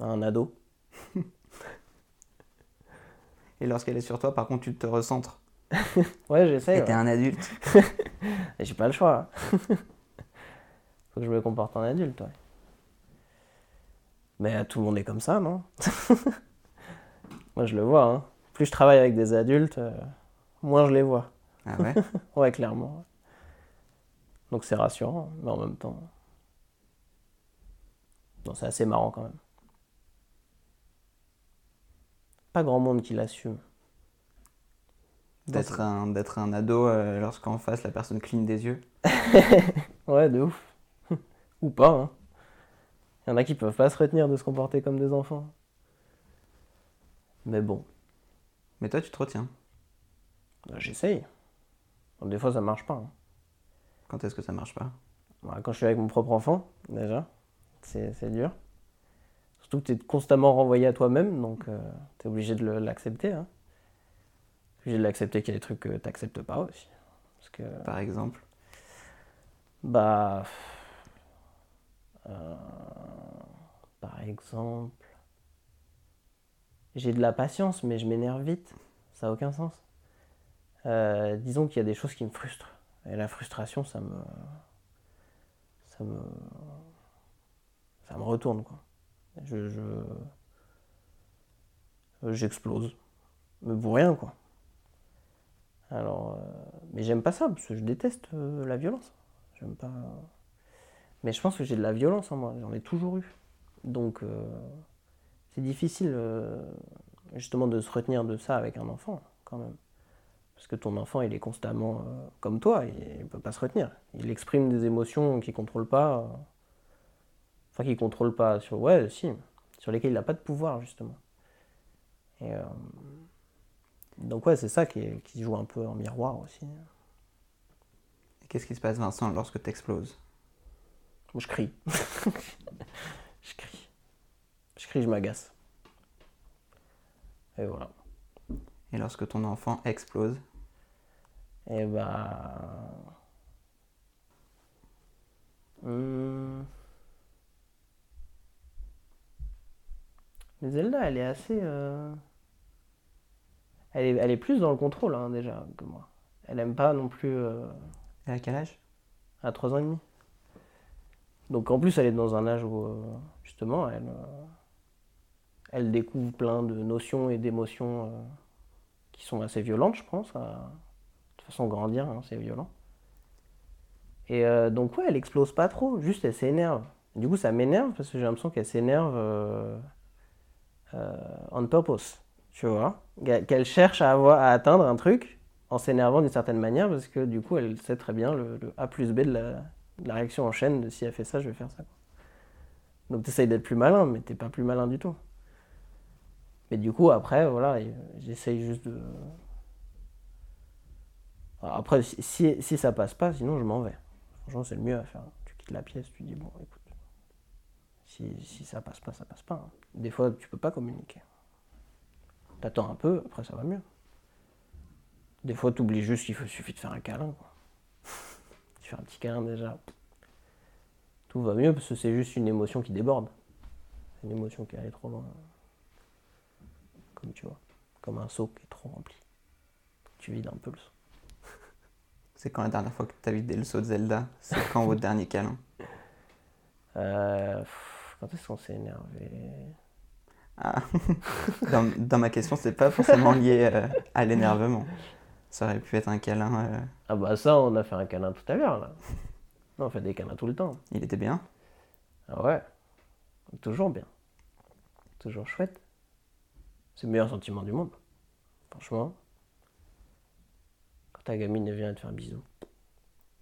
Un 0.00 0.22
ado. 0.22 0.54
Et 3.60 3.66
lorsqu'elle 3.66 3.96
est 3.96 4.00
sur 4.02 4.18
toi, 4.18 4.34
par 4.34 4.46
contre, 4.46 4.64
tu 4.64 4.74
te 4.74 4.86
recentres. 4.86 5.40
Ouais, 6.30 6.46
j'essaie. 6.46 6.78
Et 6.78 6.84
t'es 6.84 6.92
ouais. 6.92 6.98
un 6.98 7.06
adulte. 7.06 7.50
J'ai 8.60 8.74
pas 8.74 8.86
le 8.86 8.92
choix. 8.92 9.30
hein. 9.52 9.56
Faut 11.10 11.20
que 11.20 11.26
je 11.26 11.30
me 11.30 11.40
comporte 11.40 11.76
en 11.76 11.82
adulte, 11.82 12.20
ouais. 12.20 12.28
Mais 14.38 14.54
euh, 14.56 14.64
tout 14.64 14.78
le 14.78 14.84
monde 14.84 14.98
est 14.98 15.04
comme 15.04 15.20
ça, 15.20 15.40
non? 15.40 15.62
Moi, 17.56 17.66
je 17.66 17.74
le 17.74 17.82
vois. 17.82 18.04
Hein. 18.04 18.24
Plus 18.54 18.66
je 18.66 18.70
travaille 18.72 18.98
avec 18.98 19.14
des 19.16 19.32
adultes, 19.32 19.78
euh, 19.78 19.90
moins 20.62 20.86
je 20.86 20.92
les 20.92 21.02
vois. 21.02 21.32
Ah 21.66 21.80
ouais? 21.80 21.94
Ouais, 22.36 22.52
clairement. 22.52 23.04
Donc 24.50 24.64
c'est 24.64 24.74
rassurant, 24.74 25.30
mais 25.42 25.50
en 25.50 25.56
même 25.58 25.76
temps. 25.76 25.98
Non, 28.44 28.54
c'est 28.54 28.66
assez 28.66 28.84
marrant 28.86 29.10
quand 29.12 29.22
même. 29.22 29.38
Pas 32.52 32.62
grand 32.62 32.78
monde 32.78 33.00
qui 33.00 33.14
l'assume. 33.14 33.56
D'être 35.48 35.80
un, 35.80 36.06
d'être 36.06 36.38
un 36.38 36.52
ado 36.52 36.86
euh, 36.86 37.18
lorsqu'en 37.18 37.58
face 37.58 37.82
la 37.82 37.90
personne 37.90 38.20
cligne 38.20 38.46
des 38.46 38.66
yeux. 38.66 38.80
Ouais, 40.06 40.28
de 40.28 40.40
ouf. 40.40 40.74
Ou 41.62 41.70
pas, 41.70 41.88
hein. 41.90 42.10
Il 43.28 43.30
y 43.30 43.32
en 43.32 43.36
a 43.36 43.44
qui 43.44 43.54
peuvent 43.54 43.76
pas 43.76 43.90
se 43.90 43.96
retenir 43.96 44.28
de 44.28 44.34
se 44.36 44.42
comporter 44.42 44.82
comme 44.82 44.98
des 44.98 45.12
enfants. 45.12 45.54
Mais 47.44 47.62
bon, 47.62 47.84
Mais 48.80 48.88
toi, 48.88 49.00
tu 49.00 49.10
te 49.12 49.16
retiens. 49.18 49.48
bah, 50.68 50.78
j'essaye. 50.78 51.24
Des 52.24 52.38
fois, 52.38 52.52
ça 52.52 52.60
marche 52.60 52.86
pas. 52.86 52.94
hein. 52.94 53.10
Quand 54.08 54.24
est-ce 54.24 54.34
que 54.34 54.42
ça 54.42 54.52
marche 54.52 54.74
pas? 54.74 54.90
Voilà, 55.42 55.60
quand 55.62 55.72
je 55.72 55.78
suis 55.78 55.86
avec 55.86 55.98
mon 55.98 56.06
propre 56.08 56.32
enfant, 56.32 56.68
déjà, 56.88 57.28
c'est 57.82 58.30
dur. 58.30 58.50
Surtout 59.60 59.80
que 59.80 59.84
tu 59.86 59.92
es 59.92 59.98
constamment 59.98 60.54
renvoyé 60.54 60.86
à 60.86 60.92
toi-même, 60.92 61.40
donc 61.40 61.64
tu 62.18 62.26
es 62.26 62.30
obligé 62.30 62.54
de 62.54 62.64
l'accepter. 62.64 63.32
Hein. 63.32 63.46
Obligé 64.80 64.98
de 64.98 65.02
l'accepter 65.02 65.42
qu'il 65.42 65.54
y 65.54 65.56
a 65.56 65.58
des 65.58 65.60
trucs 65.60 65.80
que 65.80 65.88
tu 65.88 66.00
n'acceptes 66.04 66.42
pas 66.42 66.58
aussi. 66.58 66.88
Parce 67.38 67.50
que, 67.50 67.62
Par 67.84 67.98
exemple? 67.98 68.42
bah. 69.82 70.44
euh, 72.28 72.54
par 74.00 74.20
exemple. 74.22 75.06
J'ai 76.94 77.12
de 77.12 77.20
la 77.20 77.32
patience, 77.32 77.82
mais 77.82 77.98
je 77.98 78.06
m'énerve 78.06 78.42
vite. 78.42 78.74
Ça 79.14 79.26
n'a 79.28 79.32
aucun 79.32 79.52
sens. 79.52 79.72
Euh, 80.86 81.36
disons 81.36 81.68
qu'il 81.68 81.76
y 81.78 81.80
a 81.80 81.84
des 81.84 81.94
choses 81.94 82.14
qui 82.14 82.24
me 82.24 82.30
frustrent. 82.30 82.77
Et 83.06 83.16
la 83.16 83.26
frustration, 83.28 83.84
ça 83.84 84.00
me. 84.00 84.14
Ça 85.88 86.04
me. 86.04 86.18
Ça 88.08 88.16
me 88.16 88.22
retourne, 88.24 88.64
quoi. 88.64 88.82
Je. 89.44 89.68
je- 89.68 89.80
J'explose. 92.30 92.94
Mais 93.62 93.76
pour 93.80 93.96
rien, 93.96 94.14
quoi. 94.14 94.34
Alors. 95.90 96.36
euh, 96.38 96.80
Mais 96.92 97.02
j'aime 97.02 97.22
pas 97.22 97.32
ça, 97.32 97.48
parce 97.48 97.66
que 97.66 97.74
je 97.76 97.80
déteste 97.84 98.28
euh, 98.34 98.66
la 98.66 98.76
violence. 98.76 99.12
J'aime 99.60 99.74
pas. 99.76 99.90
Mais 101.24 101.32
je 101.32 101.40
pense 101.40 101.56
que 101.56 101.64
j'ai 101.64 101.76
de 101.76 101.82
la 101.82 101.92
violence 101.92 102.30
en 102.32 102.36
moi, 102.36 102.54
j'en 102.60 102.72
ai 102.72 102.80
toujours 102.80 103.18
eu. 103.18 103.34
Donc, 103.84 104.22
euh, 104.22 104.28
c'est 105.54 105.60
difficile, 105.62 106.14
justement, 107.34 107.66
de 107.66 107.80
se 107.80 107.90
retenir 107.90 108.24
de 108.24 108.36
ça 108.36 108.56
avec 108.56 108.76
un 108.76 108.88
enfant, 108.88 109.22
quand 109.44 109.58
même. 109.58 109.76
Parce 110.58 110.68
que 110.68 110.76
ton 110.76 110.98
enfant, 110.98 111.22
il 111.22 111.34
est 111.34 111.40
constamment 111.40 112.02
euh, 112.06 112.28
comme 112.40 112.60
toi, 112.60 112.84
il 112.86 113.20
ne 113.24 113.28
peut 113.28 113.40
pas 113.40 113.52
se 113.52 113.60
retenir. 113.60 113.92
Il 114.14 114.30
exprime 114.30 114.70
des 114.70 114.86
émotions 114.86 115.40
qu'il 115.40 115.52
ne 115.52 115.56
contrôle 115.56 115.88
pas. 115.88 116.18
euh, 116.20 116.26
Enfin, 117.72 117.84
qu'il 117.84 117.92
ne 117.94 117.98
contrôle 117.98 118.34
pas 118.34 118.60
sur. 118.60 118.78
Ouais, 118.80 119.08
si, 119.08 119.32
sur 119.78 119.90
lesquelles 119.92 120.10
il 120.10 120.14
n'a 120.14 120.22
pas 120.22 120.34
de 120.34 120.38
pouvoir, 120.38 120.80
justement. 120.82 121.16
Et, 122.40 122.52
euh, 122.54 122.62
donc, 124.18 124.44
ouais, 124.46 124.56
c'est 124.56 124.68
ça 124.68 124.84
qui, 124.86 125.00
est- 125.00 125.20
qui 125.22 125.42
joue 125.42 125.56
un 125.56 125.64
peu 125.64 125.86
en 125.86 125.94
miroir 125.94 126.38
aussi. 126.40 126.66
Et 128.42 128.46
qu'est-ce 128.48 128.66
qui 128.66 128.74
se 128.74 128.80
passe, 128.80 128.98
Vincent, 128.98 129.30
lorsque 129.30 129.62
tu 129.62 129.70
exploses 129.70 130.18
Je 131.34 131.46
crie. 131.46 131.70
je 133.42 133.54
crie. 133.56 133.88
Je 134.78 134.86
crie, 134.88 135.02
je 135.02 135.08
m'agace. 135.08 135.52
Et 137.58 137.66
voilà. 137.66 137.90
Et 138.92 138.98
lorsque 138.98 139.26
ton 139.26 139.44
enfant 139.44 139.80
explose? 139.86 140.38
Et 141.70 141.84
bah. 141.86 142.88
Mais 150.60 150.70
Zelda, 150.70 151.08
elle 151.08 151.16
est 151.16 151.24
assez. 151.24 151.58
euh, 151.62 152.12
Elle, 153.92 154.04
est, 154.06 154.16
elle 154.20 154.30
est 154.30 154.36
plus 154.38 154.60
dans 154.60 154.70
le 154.70 154.76
contrôle, 154.76 155.14
hein, 155.14 155.30
déjà, 155.30 155.66
que 155.76 155.84
moi. 155.84 156.08
Elle 156.46 156.58
aime 156.58 156.74
pas 156.74 156.92
non 156.92 157.08
plus. 157.08 157.34
euh, 157.36 157.66
Elle 158.26 158.34
a 158.34 158.38
quel 158.38 158.54
âge? 158.54 158.78
à 159.42 159.52
3 159.52 159.72
ans 159.74 159.78
et 159.78 159.82
demi. 159.82 159.98
Donc 161.50 161.70
en 161.70 161.78
plus, 161.80 161.96
elle 161.98 162.06
est 162.06 162.12
dans 162.12 162.34
un 162.36 162.46
âge 162.46 162.64
où, 162.64 162.84
euh, 162.84 163.02
justement, 163.42 163.88
elle, 163.88 164.08
euh, 164.08 164.44
elle 165.72 165.90
découvre 165.90 166.30
plein 166.32 166.62
de 166.62 166.74
notions 166.74 167.30
et 167.30 167.38
d'émotions 167.38 168.12
qui 169.12 169.24
sont 169.26 169.42
assez 169.42 169.62
violentes, 169.62 169.96
je 169.96 170.04
pense. 170.04 170.34
à- 170.36 170.72
façon, 171.48 171.66
grandir, 171.66 172.08
hein, 172.08 172.20
c'est 172.22 172.36
violent. 172.36 172.70
Et 174.28 174.44
euh, 174.44 174.70
donc, 174.70 174.96
ouais, 174.98 175.04
elle 175.08 175.16
explose 175.16 175.52
pas 175.52 175.68
trop, 175.68 176.00
juste 176.00 176.24
elle 176.24 176.34
s'énerve. 176.34 176.82
Du 177.16 177.28
coup, 177.28 177.36
ça 177.36 177.50
m'énerve 177.52 177.92
parce 177.96 178.10
que 178.10 178.18
j'ai 178.18 178.24
l'impression 178.24 178.50
qu'elle 178.50 178.66
s'énerve 178.66 179.14
euh, 179.16 179.78
euh, 180.94 181.16
on 181.50 181.66
purpose, 181.66 182.20
tu 182.52 182.66
vois. 182.66 183.02
Qu'elle 183.24 183.64
cherche 183.64 184.02
à, 184.02 184.12
avoir, 184.12 184.40
à 184.40 184.50
atteindre 184.50 184.84
un 184.86 184.96
truc 184.96 185.40
en 185.70 185.78
s'énervant 185.78 186.20
d'une 186.20 186.30
certaine 186.30 186.58
manière 186.58 186.88
parce 186.88 187.08
que 187.08 187.24
du 187.24 187.40
coup, 187.40 187.56
elle 187.56 187.78
sait 187.80 187.96
très 187.96 188.12
bien 188.12 188.32
le, 188.32 188.60
A 188.76 188.86
plus 188.86 189.12
B 189.12 189.20
de 189.20 189.32
la, 189.32 190.14
réaction 190.14 190.46
en 190.46 190.52
chaîne 190.52 190.82
de 190.82 190.90
si 190.90 191.04
elle 191.04 191.12
fait 191.12 191.24
ça, 191.24 191.40
je 191.40 191.48
vais 191.48 191.54
faire 191.54 191.70
ça. 191.70 191.84
Donc, 193.10 193.24
tu 193.24 193.46
d'être 193.46 193.62
plus 193.62 193.76
malin, 193.76 194.04
mais 194.04 194.20
t'es 194.20 194.34
pas 194.34 194.50
plus 194.50 194.62
malin 194.62 194.86
du 194.86 194.98
tout. 194.98 195.14
Mais 196.70 196.76
du 196.76 196.92
coup, 196.92 197.10
après, 197.10 197.48
voilà, 197.48 197.78
j'essaye 198.20 198.60
juste 198.60 198.86
de. 198.86 199.00
Après, 201.62 202.02
si, 202.02 202.62
si, 202.62 202.78
ça 202.78 202.92
passe 202.92 203.14
pas, 203.14 203.32
sinon 203.32 203.58
je 203.58 203.64
m'en 203.64 203.80
vais. 203.80 203.96
Franchement, 204.42 204.64
c'est 204.64 204.76
le 204.76 204.82
mieux 204.82 204.96
à 204.96 205.04
faire. 205.04 205.22
Tu 205.44 205.54
quittes 205.56 205.70
la 205.70 205.82
pièce, 205.82 206.10
tu 206.12 206.22
dis, 206.22 206.34
bon, 206.34 206.50
écoute, 206.60 206.82
si, 208.06 208.44
si 208.44 208.64
ça 208.64 208.80
passe 208.80 209.00
pas, 209.00 209.12
ça 209.12 209.24
passe 209.24 209.42
pas. 209.42 209.56
hein. 209.56 209.70
Des 209.94 210.10
fois, 210.10 210.30
tu 210.30 210.48
peux 210.48 210.56
pas 210.56 210.70
communiquer. 210.70 211.20
T'attends 212.60 212.90
un 212.90 212.94
peu, 212.94 213.22
après 213.26 213.44
ça 213.44 213.54
va 213.54 213.62
mieux. 213.64 213.80
Des 215.44 215.54
fois, 215.54 215.72
tu 215.72 215.82
oublies 215.82 216.02
juste 216.02 216.26
qu'il 216.26 216.34
suffit 216.48 216.72
de 216.72 216.78
faire 216.78 216.92
un 216.92 217.00
câlin. 217.00 217.34
tu 218.80 218.90
fais 218.90 218.96
un 218.96 219.02
petit 219.02 219.18
câlin 219.18 219.42
déjà. 219.42 219.78
Tout 221.28 221.42
va 221.42 221.54
mieux 221.54 221.72
parce 221.72 221.88
que 221.88 221.94
c'est 221.94 222.12
juste 222.14 222.36
une 222.36 222.48
émotion 222.48 222.82
qui 222.82 222.92
déborde. 222.92 223.28
Une 224.24 224.32
émotion 224.32 224.64
qui 224.64 224.76
allait 224.76 224.90
trop 224.90 225.08
loin. 225.08 225.24
Comme 227.14 227.32
tu 227.32 227.46
vois. 227.46 227.58
Comme 228.00 228.18
un 228.18 228.28
seau 228.28 228.48
qui 228.48 228.64
est 228.64 228.68
trop 228.70 228.88
rempli. 228.88 229.16
Tu 230.18 230.32
vides 230.32 230.48
un 230.48 230.56
peu 230.56 230.70
le 230.70 230.76
seau. 230.76 230.90
C'est 232.38 232.48
quand 232.50 232.62
la 232.62 232.70
dernière 232.70 232.92
fois 232.94 233.04
que 233.04 233.12
tu 233.22 233.28
as 233.28 233.32
vidé 233.32 233.54
le 233.54 233.64
saut 233.64 233.80
de 233.80 233.84
Zelda? 233.84 234.26
C'est 234.40 234.56
quand 234.72 234.86
votre 234.86 235.00
dernier 235.02 235.26
câlin? 235.26 235.56
Euh, 236.96 237.60
pff, 237.60 238.16
quand 238.20 238.34
est-ce 238.34 238.46
qu'on 238.48 238.56
s'est 238.56 238.74
énervé? 238.74 239.30
Ah. 240.56 240.82
dans, 241.70 241.92
dans 241.96 242.18
ma 242.18 242.30
question, 242.30 242.56
c'est 242.56 242.72
pas 242.72 242.90
forcément 242.90 243.32
lié 243.32 243.70
euh, 243.72 243.86
à 244.14 244.24
l'énervement. 244.24 244.84
Ça 245.50 245.66
aurait 245.66 245.80
pu 245.80 245.96
être 245.96 246.08
un 246.08 246.18
câlin. 246.18 246.64
euh, 246.66 246.80
Ah 247.08 247.16
bah 247.16 247.36
ça, 247.36 247.56
on 247.58 247.76
a 247.76 247.84
fait 247.84 247.94
un 247.94 248.06
câlin 248.06 248.32
tout 248.32 248.42
à 248.52 248.56
l'heure 248.56 248.78
là. 248.80 248.92
Non, 249.78 249.86
on 249.86 249.90
fait 249.90 250.00
des 250.00 250.14
câlins 250.14 250.36
tout 250.36 250.46
le 250.48 250.54
temps. 250.56 250.76
Il 250.92 251.04
était 251.04 251.16
bien? 251.16 251.40
Ah 252.28 252.42
ouais. 252.42 252.62
Toujours 253.62 253.90
bien. 253.90 254.04
Toujours 255.18 255.46
chouette. 255.48 255.80
C'est 256.96 257.06
le 257.06 257.12
meilleur 257.12 257.28
sentiment 257.30 257.62
du 257.62 257.72
monde. 257.72 257.90
Franchement. 258.70 259.14
Ta 261.28 261.36
gamine 261.36 261.70
vient 261.70 261.92
te 261.92 262.00
faire 262.00 262.08
un 262.08 262.14
bisou. 262.14 262.42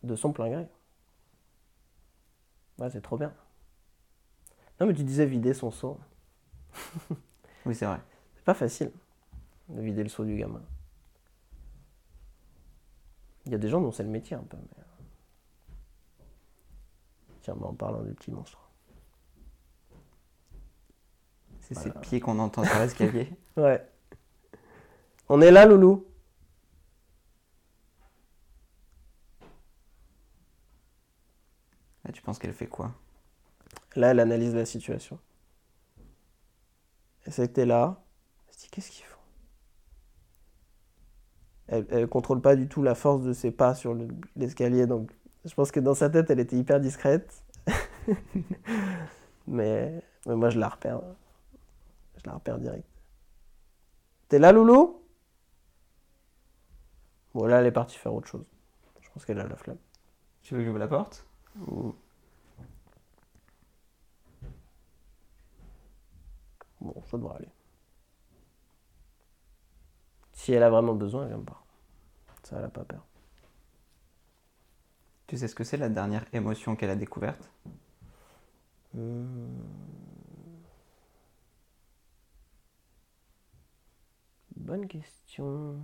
De 0.03 0.17
son 0.17 0.33
plein 0.33 0.51
gré. 0.51 0.67
Ouais, 2.81 2.91
c'est 2.91 3.01
trop 3.01 3.17
bien. 3.17 3.33
Non 4.81 4.87
mais 4.89 4.93
tu 4.95 5.05
disais 5.05 5.25
vider 5.25 5.55
son 5.55 5.71
seau. 5.71 5.97
Oui, 7.65 7.77
c'est 7.77 7.87
vrai. 7.87 8.01
C'est 8.35 8.45
pas 8.45 8.55
facile 8.55 8.91
de 9.69 9.81
vider 9.81 10.03
le 10.03 10.09
seau 10.09 10.25
du 10.25 10.37
gamin. 10.37 10.63
Il 13.45 13.53
y 13.53 13.55
a 13.55 13.59
des 13.59 13.69
gens 13.69 13.81
dont 13.81 13.93
c'est 13.93 14.03
le 14.03 14.09
métier 14.09 14.35
un 14.37 14.43
peu. 14.43 14.57
Mais... 14.57 14.83
Tiens, 17.43 17.55
bah, 17.57 17.69
en 17.69 17.75
parlant 17.75 18.03
du 18.03 18.15
petit 18.15 18.33
monstre. 18.33 18.69
C'est 21.61 21.75
Voilà. 21.75 21.93
ces 21.93 22.01
pieds 22.01 22.19
qu'on 22.19 22.41
entend 22.41 22.65
sur 22.65 22.79
l'escalier. 22.81 23.31
Ouais. 23.57 23.89
On 25.29 25.41
est 25.41 25.53
là, 25.53 25.67
Loulou 25.67 26.05
tu 32.17 32.23
penses 32.23 32.39
qu'elle 32.39 32.55
fait 32.55 32.67
quoi? 32.67 32.93
Là, 33.95 34.11
elle 34.11 34.21
analyse 34.21 34.55
la 34.55 34.65
situation. 34.65 35.19
Elle 37.27 37.33
sait 37.33 37.47
que 37.49 37.53
t'es 37.53 37.67
là. 37.67 38.03
Elle 38.49 38.55
se 38.55 38.61
dit, 38.61 38.69
qu'est-ce 38.71 38.91
qu'ils 38.91 39.05
font? 39.05 39.19
Elle 41.69 41.87
ne 41.91 42.07
contrôle 42.07 42.41
pas 42.41 42.57
du 42.57 42.69
tout 42.69 42.83
la 42.83 42.95
force 42.95 43.23
de 43.23 43.33
ses 43.33 43.51
pas 43.51 43.75
sur 43.75 43.93
le- 43.93 44.09
l'escalier, 44.37 44.87
donc 44.87 45.11
je 45.45 45.53
pense 45.55 45.71
que 45.73 45.81
dans 45.81 45.95
sa 45.95 46.09
tête, 46.09 46.31
elle 46.31 46.41
était 46.41 46.57
hyper 46.57 46.81
discrète. 46.81 47.43
mais, 49.47 50.03
mais 50.27 50.37
moi, 50.37 50.49
je 50.51 50.59
la 50.59 50.69
repère. 50.69 51.01
Je 52.17 52.23
la 52.27 52.35
repère 52.35 52.59
direct. 52.59 52.87
T'es 54.29 54.39
là, 54.39 54.53
Loulou? 54.53 55.03
Bon, 57.35 57.45
là, 57.47 57.61
elle 57.61 57.67
est 57.67 57.73
partie 57.73 57.99
faire 57.99 58.15
autre 58.15 58.29
chose. 58.29 58.47
Je 59.03 59.09
pense 59.11 59.25
qu'elle 59.25 59.41
a 59.41 59.47
la 59.47 59.57
flamme. 59.57 59.79
Tu 60.43 60.55
veux 60.55 60.61
que 60.61 60.67
j'ouvre 60.67 60.79
la 60.79 60.89
porte? 60.89 61.27
Bon, 66.87 67.03
ça 67.11 67.17
devrait 67.17 67.37
aller. 67.37 67.49
Si 70.33 70.53
elle 70.53 70.63
a 70.63 70.71
vraiment 70.71 70.95
besoin, 70.95 71.23
elle 71.23 71.29
vient 71.29 71.39
me 71.39 71.45
voir. 71.45 71.65
Ça, 72.45 72.59
elle 72.59 72.65
a 72.65 72.69
pas 72.69 72.85
peur. 72.85 73.05
Tu 75.27 75.37
sais 75.37 75.49
ce 75.49 75.55
que 75.57 75.65
c'est 75.65 75.77
la 75.77 75.89
dernière 75.89 76.25
émotion 76.33 76.77
qu'elle 76.77 76.91
a 76.91 76.97
découverte? 76.97 77.51
Hmm. 78.95 79.59
Bonne 84.55 84.87
question. 84.87 85.77